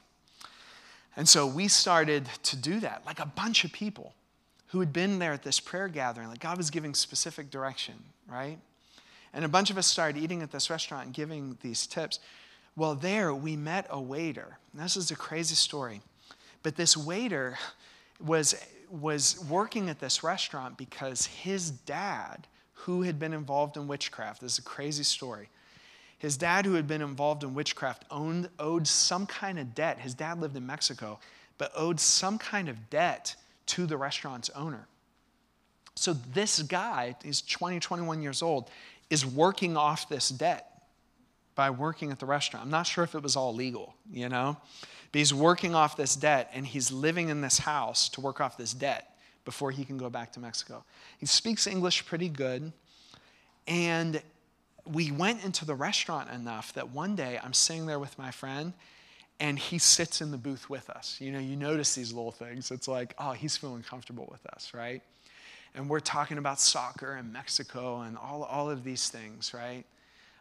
[1.17, 4.15] And so we started to do that, like a bunch of people
[4.69, 7.95] who had been there at this prayer gathering, like God was giving specific direction,
[8.29, 8.59] right?
[9.33, 12.21] And a bunch of us started eating at this restaurant and giving these tips.
[12.77, 14.59] Well, there we met a waiter.
[14.75, 16.01] this is a crazy story.
[16.63, 17.59] But this waiter
[18.25, 18.55] was,
[18.91, 24.55] was working at this restaurant because his dad, who had been involved in witchcraft, this
[24.55, 25.49] is a crazy story,
[26.21, 29.99] his dad, who had been involved in witchcraft, owned, owed some kind of debt.
[29.99, 31.19] His dad lived in Mexico,
[31.57, 33.35] but owed some kind of debt
[33.67, 34.87] to the restaurant's owner.
[35.95, 38.71] So this guy, he's 20, 21 years old,
[39.09, 40.83] is working off this debt
[41.55, 42.67] by working at the restaurant.
[42.67, 44.59] I'm not sure if it was all legal, you know?
[45.13, 48.59] But he's working off this debt and he's living in this house to work off
[48.59, 50.85] this debt before he can go back to Mexico.
[51.17, 52.75] He speaks English pretty good.
[53.67, 54.21] And
[54.92, 58.72] we went into the restaurant enough that one day I'm sitting there with my friend
[59.38, 61.16] and he sits in the booth with us.
[61.20, 62.70] You know, you notice these little things.
[62.70, 65.03] It's like, oh, he's feeling comfortable with us, right?
[65.74, 69.85] And we're talking about soccer and Mexico and all, all of these things, right?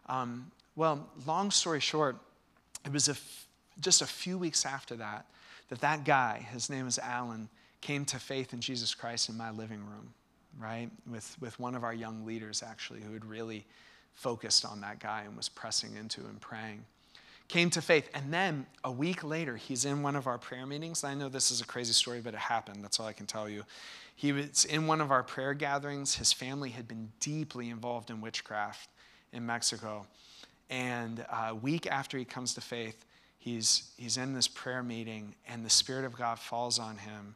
[0.07, 2.17] Um, well, long story short,
[2.85, 3.47] it was a f-
[3.79, 5.25] just a few weeks after that
[5.69, 7.47] that that guy, his name is Alan,
[7.81, 10.13] came to faith in Jesus Christ in my living room,
[10.59, 10.89] right?
[11.09, 13.65] With, with one of our young leaders, actually, who had really
[14.19, 16.83] focused on that guy and was pressing into and praying.
[17.47, 18.09] Came to faith.
[18.13, 21.05] And then a week later, he's in one of our prayer meetings.
[21.05, 22.83] I know this is a crazy story, but it happened.
[22.83, 23.63] That's all I can tell you.
[24.15, 26.15] He was in one of our prayer gatherings.
[26.15, 28.89] His family had been deeply involved in witchcraft
[29.31, 30.05] in Mexico.
[30.69, 33.05] And a week after he comes to faith,
[33.39, 37.35] he's, he's in this prayer meeting, and the Spirit of God falls on him,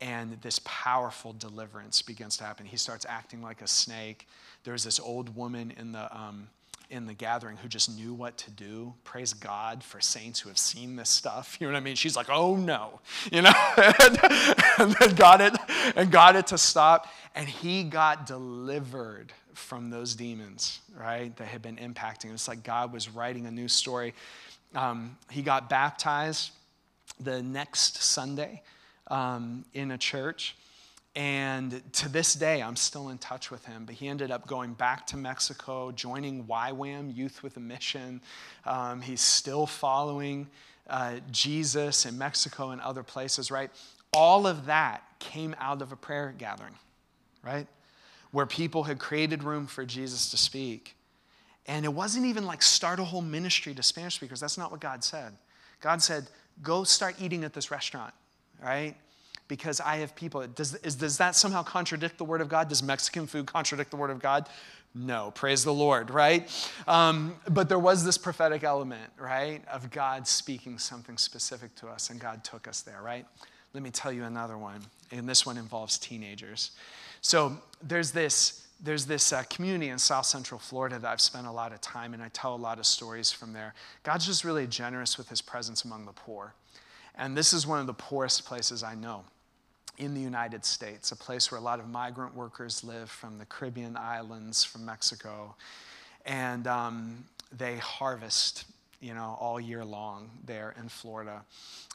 [0.00, 2.66] and this powerful deliverance begins to happen.
[2.66, 4.26] He starts acting like a snake.
[4.64, 6.48] There's this old woman in the, um,
[6.88, 8.94] in the gathering who just knew what to do.
[9.04, 11.56] Praise God for saints who have seen this stuff.
[11.60, 11.96] You know what I mean?
[11.96, 13.00] She's like, oh no,
[13.32, 15.54] you know, and then got it
[15.94, 17.06] and got it to stop.
[17.34, 21.36] And he got delivered from those demons, right?
[21.36, 22.32] That had been impacting.
[22.32, 24.14] It's like God was writing a new story.
[24.74, 26.52] Um, he got baptized
[27.18, 28.62] the next Sunday
[29.10, 30.56] um, in a church.
[31.16, 33.84] And to this day, I'm still in touch with him.
[33.84, 38.20] But he ended up going back to Mexico, joining YWAM, Youth with a Mission.
[38.64, 40.46] Um, he's still following
[40.88, 43.70] uh, Jesus in Mexico and other places, right?
[44.12, 46.74] All of that came out of a prayer gathering,
[47.44, 47.66] right?
[48.30, 50.94] Where people had created room for Jesus to speak.
[51.66, 54.40] And it wasn't even like start a whole ministry to Spanish speakers.
[54.40, 55.32] That's not what God said.
[55.80, 56.28] God said,
[56.62, 58.14] go start eating at this restaurant
[58.62, 58.94] right?
[59.48, 60.46] Because I have people.
[60.46, 62.68] Does, is, does that somehow contradict the Word of God?
[62.68, 64.48] Does Mexican food contradict the Word of God?
[64.94, 66.48] No, praise the Lord, right?
[66.88, 72.10] Um, but there was this prophetic element, right, of God speaking something specific to us,
[72.10, 73.24] and God took us there, right?
[73.72, 74.80] Let me tell you another one,
[75.12, 76.72] and this one involves teenagers.
[77.20, 81.52] So there's this there's this uh, community in South Central Florida that I've spent a
[81.52, 83.74] lot of time, and I tell a lot of stories from there.
[84.04, 86.54] God's just really generous with His presence among the poor.
[87.20, 89.24] And this is one of the poorest places I know.
[90.00, 93.44] in the United States, a place where a lot of migrant workers live from the
[93.44, 95.54] Caribbean islands, from Mexico.
[96.24, 97.24] And um,
[97.56, 98.64] they harvest,
[99.00, 101.42] you know, all year long there in Florida.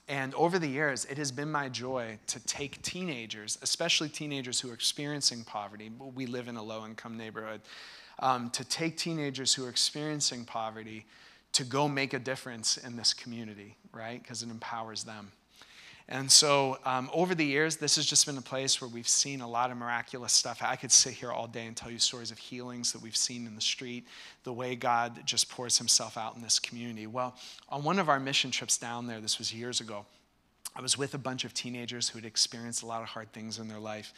[0.08, 4.70] And over the years, it has been my joy to take teenagers, especially teenagers who
[4.70, 5.92] are experiencing poverty.
[6.14, 7.62] We live in a low income neighborhood.
[8.20, 11.06] Um, to take teenagers who are experiencing poverty
[11.56, 14.22] to go make a difference in this community, right?
[14.22, 15.32] Because it empowers them.
[16.10, 19.40] And so, um, over the years, this has just been a place where we've seen
[19.40, 20.62] a lot of miraculous stuff.
[20.62, 23.48] I could sit here all day and tell you stories of healings that we've seen
[23.48, 24.06] in the street,
[24.44, 27.08] the way God just pours himself out in this community.
[27.08, 27.36] Well,
[27.70, 30.06] on one of our mission trips down there, this was years ago,
[30.76, 33.60] I was with a bunch of teenagers who had experienced a lot of hard things
[33.60, 34.14] in their life.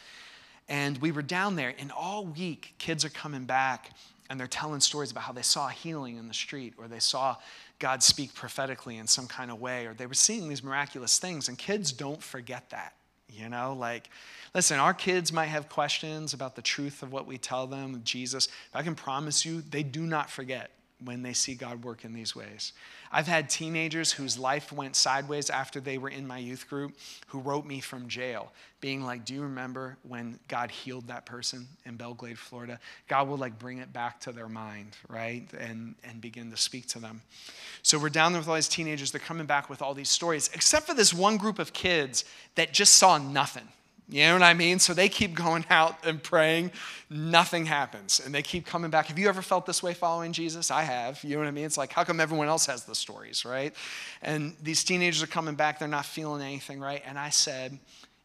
[0.68, 3.92] And we were down there, and all week, kids are coming back
[4.28, 7.36] and they're telling stories about how they saw healing in the street or they saw
[7.78, 11.48] God speak prophetically in some kind of way, or they were seeing these miraculous things.
[11.48, 12.94] And kids don't forget that.
[13.30, 14.08] You know, like,
[14.54, 18.48] listen, our kids might have questions about the truth of what we tell them, Jesus.
[18.72, 20.70] I can promise you, they do not forget
[21.04, 22.72] when they see God work in these ways.
[23.12, 26.94] I've had teenagers whose life went sideways after they were in my youth group
[27.28, 31.66] who wrote me from jail, being like, Do you remember when God healed that person
[31.86, 32.78] in Belle Glade, Florida?
[33.06, 35.48] God will like bring it back to their mind, right?
[35.58, 37.22] And, and begin to speak to them.
[37.82, 39.10] So we're down there with all these teenagers.
[39.10, 42.24] They're coming back with all these stories, except for this one group of kids
[42.56, 43.68] that just saw nothing
[44.08, 44.78] you know what I mean?
[44.78, 46.72] So they keep going out and praying,
[47.10, 48.20] nothing happens.
[48.24, 49.06] And they keep coming back.
[49.06, 50.70] Have you ever felt this way following Jesus?
[50.70, 51.22] I have.
[51.22, 51.64] You know what I mean?
[51.64, 53.74] It's like, how come everyone else has the stories, right?
[54.22, 57.02] And these teenagers are coming back, they're not feeling anything, right?
[57.06, 57.78] And I said,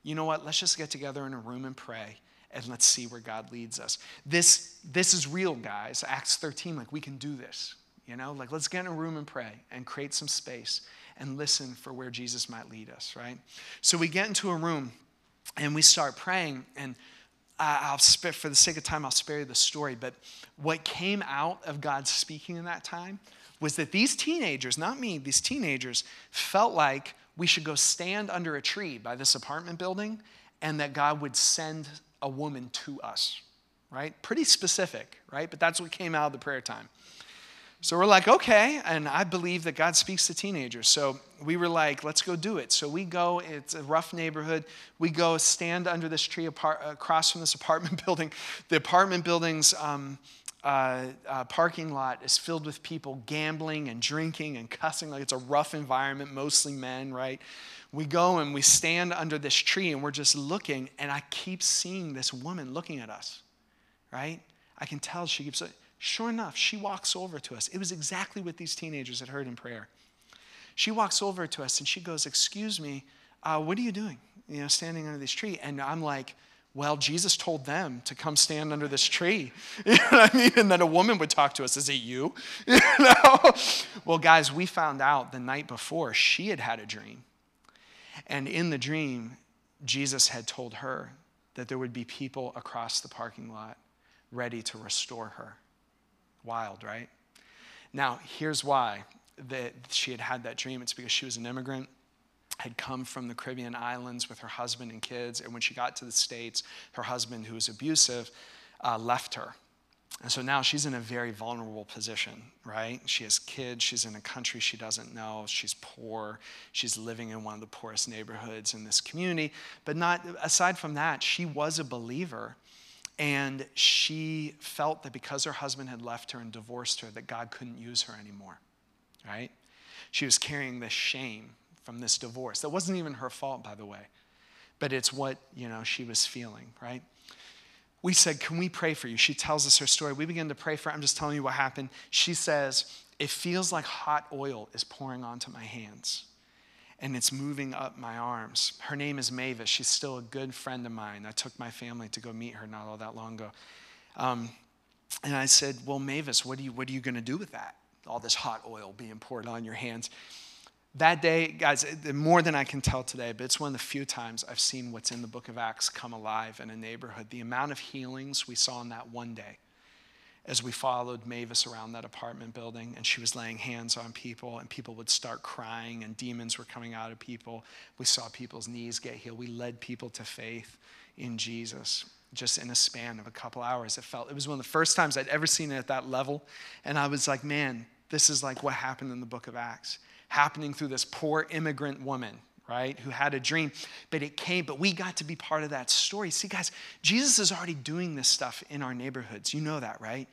[0.04, 0.46] you know what?
[0.46, 2.18] Let's just get together in a room and pray
[2.52, 3.98] and let's see where God leads us.
[4.26, 6.04] This, this is real, guys.
[6.08, 7.76] Acts 13, like we can do this.
[8.06, 10.82] You know, like let's get in a room and pray and create some space
[11.18, 13.38] and listen for where Jesus might lead us, right?
[13.82, 14.92] So we get into a room
[15.58, 16.96] and we start praying and
[17.60, 19.96] I'll spare, for the sake of time, I'll spare you the story.
[19.96, 20.14] But
[20.58, 23.20] what came out of God speaking in that time
[23.60, 28.56] was that these teenagers, not me, these teenagers felt like we should go stand under
[28.56, 30.22] a tree by this apartment building
[30.62, 31.88] and that God would send
[32.22, 33.42] a woman to us,
[33.92, 34.20] right?
[34.22, 35.50] Pretty specific, right?
[35.50, 36.90] But that's what came out of the prayer time.
[37.84, 38.80] So we're like, okay.
[38.86, 40.88] And I believe that God speaks to teenagers.
[40.88, 42.72] So we were like, let's go do it.
[42.72, 44.64] So we go, it's a rough neighborhood.
[45.00, 48.32] We go stand under this tree apart, across from this apartment building.
[48.70, 50.18] The apartment building's um,
[50.64, 55.10] uh, uh, parking lot is filled with people gambling and drinking and cussing.
[55.10, 57.42] Like it's a rough environment, mostly men, right?
[57.92, 61.62] We go and we stand under this tree and we're just looking, and I keep
[61.62, 63.42] seeing this woman looking at us,
[64.10, 64.40] right?
[64.80, 65.62] I can tell she keeps
[66.06, 67.70] Sure enough, she walks over to us.
[67.70, 69.88] It was exactly what these teenagers had heard in prayer.
[70.76, 73.06] She walks over to us and she goes, Excuse me,
[73.42, 74.18] uh, what are you doing?
[74.50, 75.62] You know, standing under this tree.
[75.64, 76.36] And I'm like,
[76.74, 79.54] well, Jesus told them to come stand under this tree.
[79.86, 80.52] You know what I mean?
[80.58, 82.36] And then a woman would talk to us, is it you?
[82.68, 83.54] you know?
[84.04, 87.24] Well, guys, we found out the night before she had had a dream.
[88.28, 89.38] And in the dream,
[89.86, 91.14] Jesus had told her
[91.56, 93.78] that there would be people across the parking lot
[94.34, 95.56] ready to restore her.
[96.44, 97.10] Wild, right?
[97.94, 99.04] Now, here's why
[99.50, 100.82] that she had had that dream.
[100.82, 101.88] It's because she was an immigrant,
[102.58, 105.96] had come from the Caribbean islands with her husband and kids, and when she got
[105.98, 106.64] to the States,
[106.94, 108.30] her husband, who was abusive,
[108.84, 109.56] uh, left her.
[110.22, 113.02] And so now she's in a very vulnerable position, right?
[113.06, 113.84] She has kids.
[113.84, 115.46] She's in a country she doesn't know.
[115.48, 116.40] She's poor.
[116.72, 119.52] She's living in one of the poorest neighborhoods in this community.
[119.86, 122.56] But not aside from that, she was a believer
[123.20, 127.52] and she felt that because her husband had left her and divorced her, that God
[127.52, 128.60] couldn't use her anymore,
[129.28, 129.52] right?
[130.12, 131.52] She was carrying this shame
[131.84, 132.62] from this divorce.
[132.62, 134.08] That wasn't even her fault, by the way,
[134.80, 137.04] but it's what, you know, she was feeling, right?
[138.02, 139.16] We said, Can we pray for you?
[139.16, 140.14] She tells us her story.
[140.14, 140.96] We begin to pray for her.
[140.96, 141.90] I'm just telling you what happened.
[142.10, 142.86] She says,
[143.20, 146.26] It feels like hot oil is pouring onto my hands
[147.00, 148.74] and it's moving up my arms.
[148.80, 149.70] Her name is Mavis.
[149.70, 151.26] She's still a good friend of mine.
[151.28, 153.52] I took my family to go meet her not all that long ago.
[154.16, 154.50] Um,
[155.24, 157.52] and I said, Well, Mavis, what are you, what are you going to do with
[157.52, 157.76] that?
[158.08, 160.10] All this hot oil being poured on your hands.
[160.96, 164.06] That day, guys, more than I can tell today, but it's one of the few
[164.06, 167.32] times I've seen what's in the book of Acts come alive in a neighborhood.
[167.32, 169.58] The amount of healings we saw in that one day
[170.46, 174.60] as we followed Mavis around that apartment building and she was laying hands on people
[174.60, 177.64] and people would start crying and demons were coming out of people.
[177.98, 179.38] We saw people's knees get healed.
[179.38, 180.78] We led people to faith
[181.18, 183.98] in Jesus just in a span of a couple hours.
[183.98, 186.10] It felt it was one of the first times I'd ever seen it at that
[186.10, 186.44] level
[186.84, 190.00] and I was like, man, this is like what happened in the book of Acts,
[190.28, 192.38] happening through this poor immigrant woman,
[192.68, 192.98] right?
[193.00, 193.72] Who had a dream,
[194.10, 196.30] but it came, but we got to be part of that story.
[196.30, 199.54] See, guys, Jesus is already doing this stuff in our neighborhoods.
[199.54, 200.28] You know that, right?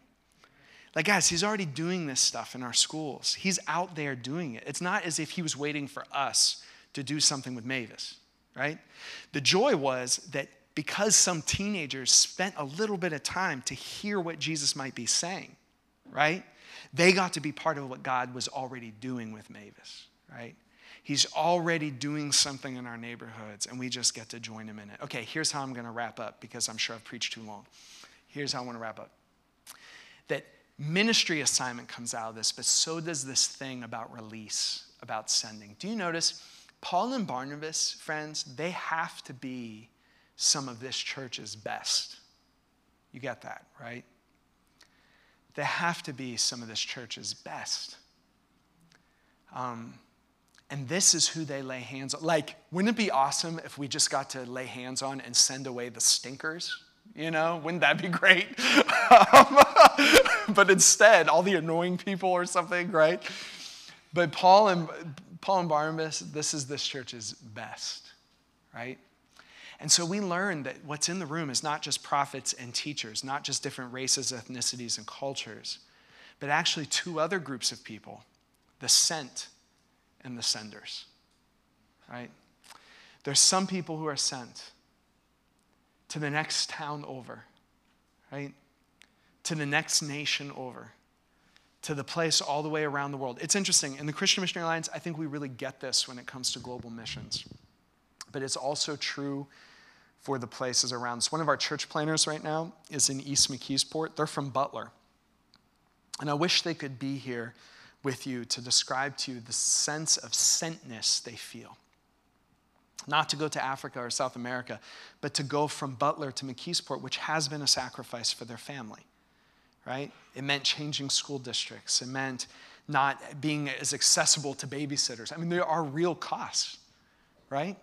[0.95, 3.35] Like, guys, he's already doing this stuff in our schools.
[3.35, 4.65] He's out there doing it.
[4.67, 6.65] It's not as if he was waiting for us
[6.95, 8.17] to do something with Mavis,
[8.57, 8.79] right?
[9.33, 14.19] The joy was that because some teenagers spent a little bit of time to hear
[14.21, 15.55] what Jesus might be saying,
[16.11, 16.45] right?
[16.93, 20.55] They got to be part of what God was already doing with Mavis, right?
[21.03, 24.91] He's already doing something in our neighborhoods, and we just get to join him in
[24.91, 24.97] it.
[25.03, 27.67] Okay, here's how I'm going to wrap up because I'm sure I've preached too long.
[28.29, 29.11] Here's how I want to wrap up
[30.29, 30.47] that
[30.79, 35.75] ministry assignment comes out of this, but so does this thing about release, about sending.
[35.81, 36.43] Do you notice
[36.81, 39.89] Paul and Barnabas, friends, they have to be
[40.37, 42.17] some of this church's best.
[43.13, 44.05] You get that, right?
[45.55, 47.97] They have to be some of this church's best.
[49.55, 49.95] Um,
[50.71, 52.23] and this is who they lay hands on.
[52.23, 55.67] Like, wouldn't it be awesome if we just got to lay hands on and send
[55.67, 56.77] away the stinkers?
[57.15, 58.47] You know, wouldn't that be great?
[59.33, 59.59] um,
[60.55, 63.21] but instead, all the annoying people or something, right?
[64.13, 64.89] But Paul and
[65.41, 68.07] Paul and Barnabas, this is this church's best,
[68.75, 68.99] right?
[69.81, 73.25] And so we learn that what's in the room is not just prophets and teachers,
[73.25, 75.79] not just different races, ethnicities, and cultures,
[76.39, 78.23] but actually two other groups of people
[78.81, 79.49] the sent
[80.25, 81.07] and the senders,
[82.11, 82.31] right?
[83.25, 84.71] There's some people who are sent
[86.09, 87.45] to the next town over,
[88.33, 88.53] right?
[89.45, 90.93] To the next nation over,
[91.83, 93.39] to the place all the way around the world.
[93.41, 93.97] It's interesting.
[93.97, 96.59] In the Christian Missionary Alliance, I think we really get this when it comes to
[96.59, 97.45] global missions.
[98.33, 99.47] But it's also true
[100.21, 101.33] for the places around us.
[101.33, 104.17] One of our church planners right now is in East McKeesport.
[104.17, 104.91] They're from Butler.
[106.21, 107.55] And I wish they could be here
[108.03, 111.77] with you to describe to you the sense of sentness they feel.
[113.07, 114.81] Not to go to Africa or South America,
[115.21, 119.03] but to go from Butler to McKeesport, which has been a sacrifice for their family,
[119.87, 120.13] right?
[120.35, 122.03] It meant changing school districts.
[122.03, 122.47] It meant
[122.89, 125.33] not being as accessible to babysitters.
[125.33, 126.79] I mean, there are real costs,
[127.49, 127.77] right?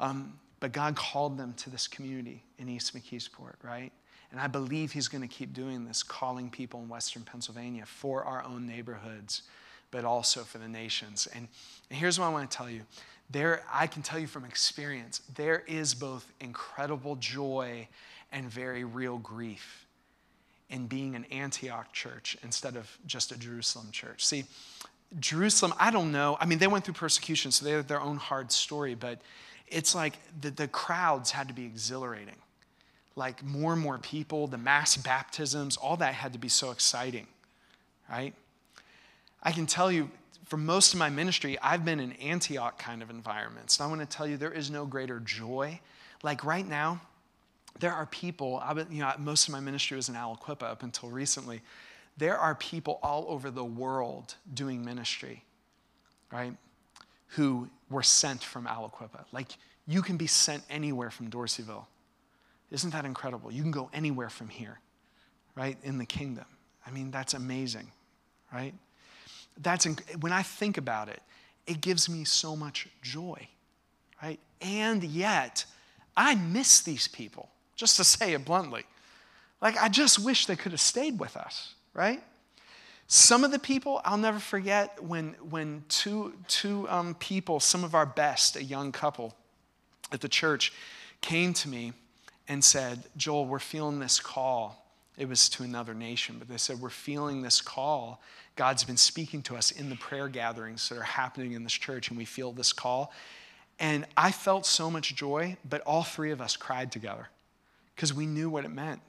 [0.00, 3.92] Um, but God called them to this community in East McKeesport, right?
[4.30, 8.24] And I believe He's going to keep doing this, calling people in Western Pennsylvania for
[8.24, 9.42] our own neighborhoods,
[9.90, 11.26] but also for the nations.
[11.34, 11.48] And,
[11.90, 12.82] and here's what I want to tell you
[13.30, 17.88] there, I can tell you from experience, there is both incredible joy
[18.32, 19.86] and very real grief
[20.70, 24.24] in being an Antioch church instead of just a Jerusalem church.
[24.24, 24.44] See,
[25.18, 26.36] Jerusalem, I don't know.
[26.40, 29.20] I mean, they went through persecution, so they had their own hard story, but
[29.66, 32.36] it's like the, the crowds had to be exhilarating.
[33.18, 37.26] Like more and more people, the mass baptisms, all that had to be so exciting,
[38.08, 38.32] right?
[39.42, 40.08] I can tell you,
[40.44, 43.78] for most of my ministry, I've been in Antioch kind of environments.
[43.78, 45.80] And I want to tell you, there is no greater joy.
[46.22, 47.00] Like right now,
[47.80, 51.10] there are people, I, you know, most of my ministry was in Aliquippa up until
[51.10, 51.60] recently.
[52.16, 55.42] There are people all over the world doing ministry,
[56.32, 56.52] right?
[57.30, 59.24] Who were sent from Aliquippa.
[59.32, 59.48] Like
[59.88, 61.86] you can be sent anywhere from Dorseyville.
[62.70, 63.50] Isn't that incredible?
[63.50, 64.78] You can go anywhere from here,
[65.54, 65.78] right?
[65.82, 66.44] In the kingdom.
[66.86, 67.90] I mean, that's amazing,
[68.52, 68.74] right?
[69.60, 71.20] That's inc- when I think about it,
[71.66, 73.48] it gives me so much joy,
[74.22, 74.38] right?
[74.60, 75.64] And yet,
[76.16, 78.84] I miss these people, just to say it bluntly.
[79.60, 82.22] Like, I just wish they could have stayed with us, right?
[83.06, 87.94] Some of the people, I'll never forget when, when two, two um, people, some of
[87.94, 89.34] our best, a young couple
[90.12, 90.72] at the church,
[91.20, 91.92] came to me
[92.48, 94.84] and said, Joel, we're feeling this call.
[95.16, 98.20] It was to another nation, but they said, We're feeling this call
[98.58, 102.08] God's been speaking to us in the prayer gatherings that are happening in this church,
[102.08, 103.12] and we feel this call.
[103.78, 107.28] And I felt so much joy, but all three of us cried together
[107.94, 109.00] because we knew what it meant,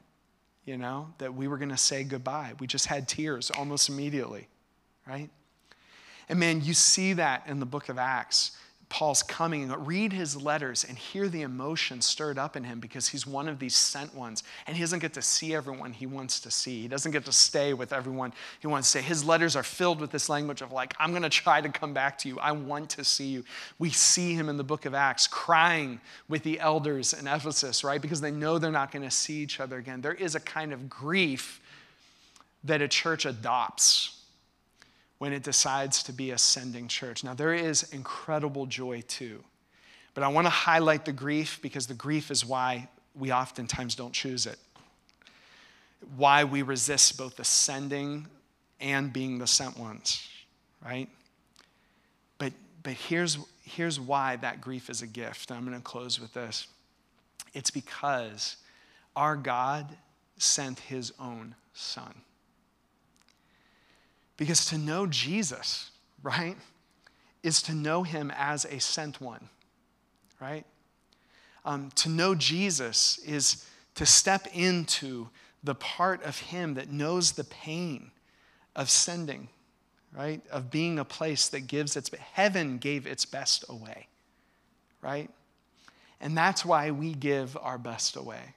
[0.65, 2.53] you know, that we were going to say goodbye.
[2.59, 4.47] We just had tears almost immediately,
[5.07, 5.31] right?
[6.29, 8.51] And man, you see that in the book of Acts
[8.89, 13.25] Paul's coming, read his letters and hear the emotion stirred up in him because he's
[13.25, 14.43] one of these sent ones.
[14.65, 16.81] And he doesn't get to see everyone he wants to see.
[16.81, 19.07] He doesn't get to stay with everyone he wants to stay.
[19.07, 21.93] His letters are filled with this language of, like, I'm going to try to come
[21.93, 22.39] back to you.
[22.39, 23.45] I want to see you.
[23.77, 28.01] We see him in the book of Acts crying with the elders in Ephesus, right?
[28.01, 30.01] Because they know they're not going to see each other again.
[30.01, 31.61] There is a kind of grief
[32.63, 34.18] that a church adopts
[35.19, 37.23] when it decides to be a sending church.
[37.23, 39.43] Now, there is incredible joy too.
[40.13, 44.13] But I want to highlight the grief because the grief is why we oftentimes don't
[44.13, 44.57] choose it.
[46.15, 48.27] Why we resist both the sending
[48.79, 50.27] and being the sent ones,
[50.83, 51.09] right?
[52.37, 52.53] But
[52.83, 55.51] but here's, here's why that grief is a gift.
[55.51, 56.67] I'm going to close with this.
[57.53, 58.55] It's because
[59.15, 59.87] our God
[60.37, 62.13] sent his own son.
[64.39, 65.91] Because to know Jesus,
[66.23, 66.55] right,
[67.43, 69.49] is to know him as a sent one,
[70.39, 70.65] right?
[71.65, 73.65] Um, to know Jesus is
[73.95, 75.27] to step into
[75.61, 78.11] the part of him that knows the pain
[78.77, 79.49] of sending,
[80.17, 80.41] right?
[80.49, 84.07] Of being a place that gives its, heaven gave its best away,
[85.01, 85.29] right?
[86.21, 88.55] And that's why we give our best away,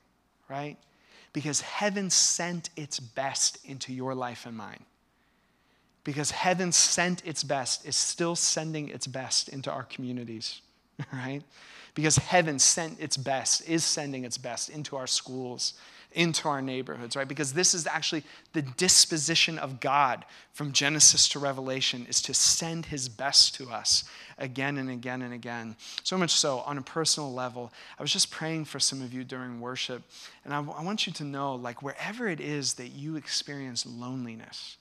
[0.49, 0.77] right?
[1.33, 4.85] Because heaven sent its best into your life and mine.
[6.05, 10.61] Because heaven sent its best, is still sending its best into our communities,
[11.13, 11.43] right?
[11.95, 15.75] Because heaven sent its best, is sending its best into our schools,
[16.15, 17.29] into our neighborhoods, right?
[17.29, 22.87] Because this is actually the disposition of God from Genesis to Revelation is to send
[22.87, 24.05] his best to us
[24.39, 25.77] again and again and again.
[26.03, 29.25] So much so, on a personal level, I was just praying for some of you
[29.25, 30.03] during worship,
[30.45, 34.77] and I, I want you to know, like, wherever it is that you experience loneliness,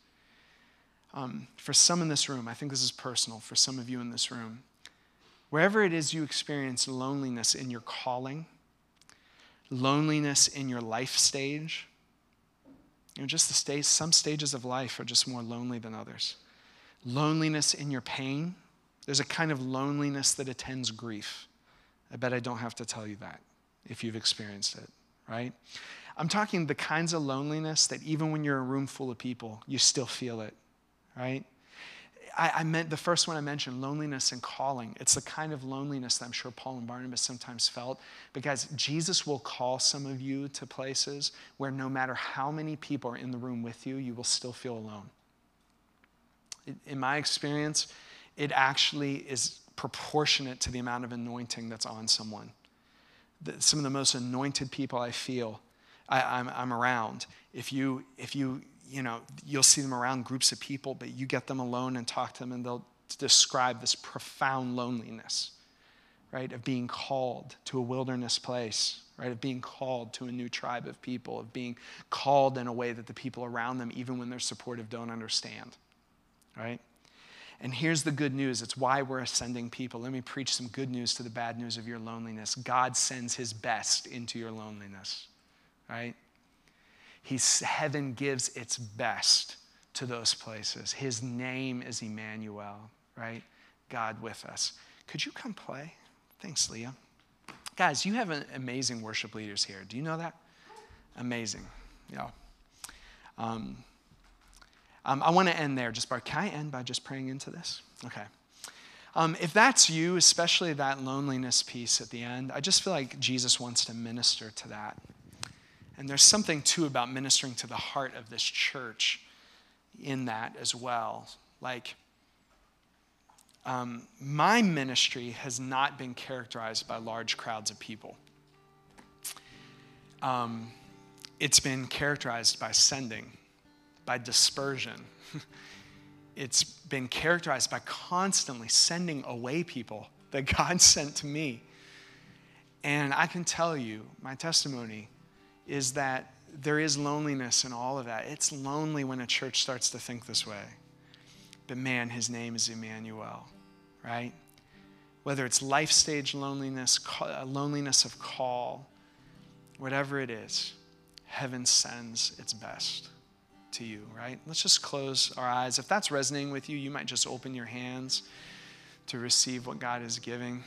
[1.14, 4.00] um, for some in this room, I think this is personal for some of you
[4.00, 4.64] in this room,
[5.50, 8.46] wherever it is you experience loneliness in your calling,
[9.70, 11.88] loneliness in your life stage.
[13.16, 16.38] You know, just the stage, some stages of life are just more lonely than others.
[17.06, 18.56] Loneliness in your pain.
[19.06, 21.48] There's a kind of loneliness that attends grief.
[22.14, 23.42] I bet I don't have to tell you that
[23.90, 24.88] if you've experienced it,
[25.28, 25.52] right?
[26.18, 29.62] I'm talking the kinds of loneliness that even when you're a room full of people,
[29.68, 30.54] you still feel it,
[31.16, 31.44] right?
[32.38, 34.96] I, I, meant the first one I mentioned, loneliness and calling.
[35.00, 38.00] It's the kind of loneliness that I'm sure Paul and Barnabas sometimes felt
[38.34, 43.12] because Jesus will call some of you to places where no matter how many people
[43.12, 45.10] are in the room with you, you will still feel alone.
[46.86, 47.92] In my experience,
[48.38, 52.52] it actually is proportionate to the amount of anointing that's on someone.
[53.60, 55.60] some of the most anointed people I feel,
[56.08, 57.26] I, I'm, I'm around.
[57.54, 58.62] If you, if you
[58.92, 62.06] you know, you'll see them around groups of people, but you get them alone and
[62.06, 62.86] talk to them, and they'll
[63.18, 65.52] describe this profound loneliness,
[66.32, 70.50] right, of being called to a wilderness place, right, of being called to a new
[70.50, 71.78] tribe of people, of being
[72.10, 75.78] called in a way that the people around them, even when they're supportive, don't understand,
[76.58, 76.82] right?
[77.62, 80.02] And here's the good news it's why we're ascending people.
[80.02, 82.56] Let me preach some good news to the bad news of your loneliness.
[82.56, 85.28] God sends his best into your loneliness,
[85.90, 86.16] right?
[87.24, 89.58] He's, heaven gives its best
[89.94, 90.92] to those places.
[90.94, 93.44] His name is Emmanuel, right?
[93.90, 94.74] God with us.
[95.08, 95.94] Could you come play?
[96.40, 96.96] Thanks, Leah.
[97.76, 99.80] Guys, you have an amazing worship leaders here.
[99.88, 100.36] Do you know that?
[101.18, 101.66] Amazing.
[102.12, 102.30] Yeah.
[103.38, 103.78] Um,
[105.06, 105.92] um, I want to end there.
[105.92, 107.82] Just by, can I end by just praying into this?
[108.06, 108.24] Okay.
[109.16, 113.20] Um, if that's you, especially that loneliness piece at the end, I just feel like
[113.20, 114.98] Jesus wants to minister to that.
[116.02, 119.22] And there's something too about ministering to the heart of this church
[120.02, 121.30] in that as well.
[121.62, 121.94] Like,
[123.68, 128.18] um, my ministry has not been characterized by large crowds of people.
[130.24, 130.72] Um,
[131.40, 133.34] it's been characterized by sending,
[134.04, 135.06] by dispersion.
[136.36, 141.62] it's been characterized by constantly sending away people that God sent to me.
[142.84, 145.08] And I can tell you, my testimony
[145.72, 148.26] is that there is loneliness in all of that.
[148.26, 150.66] It's lonely when a church starts to think this way.
[151.68, 153.48] But man, his name is Emmanuel,
[154.04, 154.34] right?
[155.24, 158.86] Whether it's life stage loneliness, uh, loneliness of call,
[159.78, 160.74] whatever it is,
[161.26, 163.08] heaven sends its best
[163.72, 164.40] to you, right?
[164.46, 165.80] Let's just close our eyes.
[165.80, 168.24] If that's resonating with you, you might just open your hands
[169.08, 170.66] to receive what God is giving.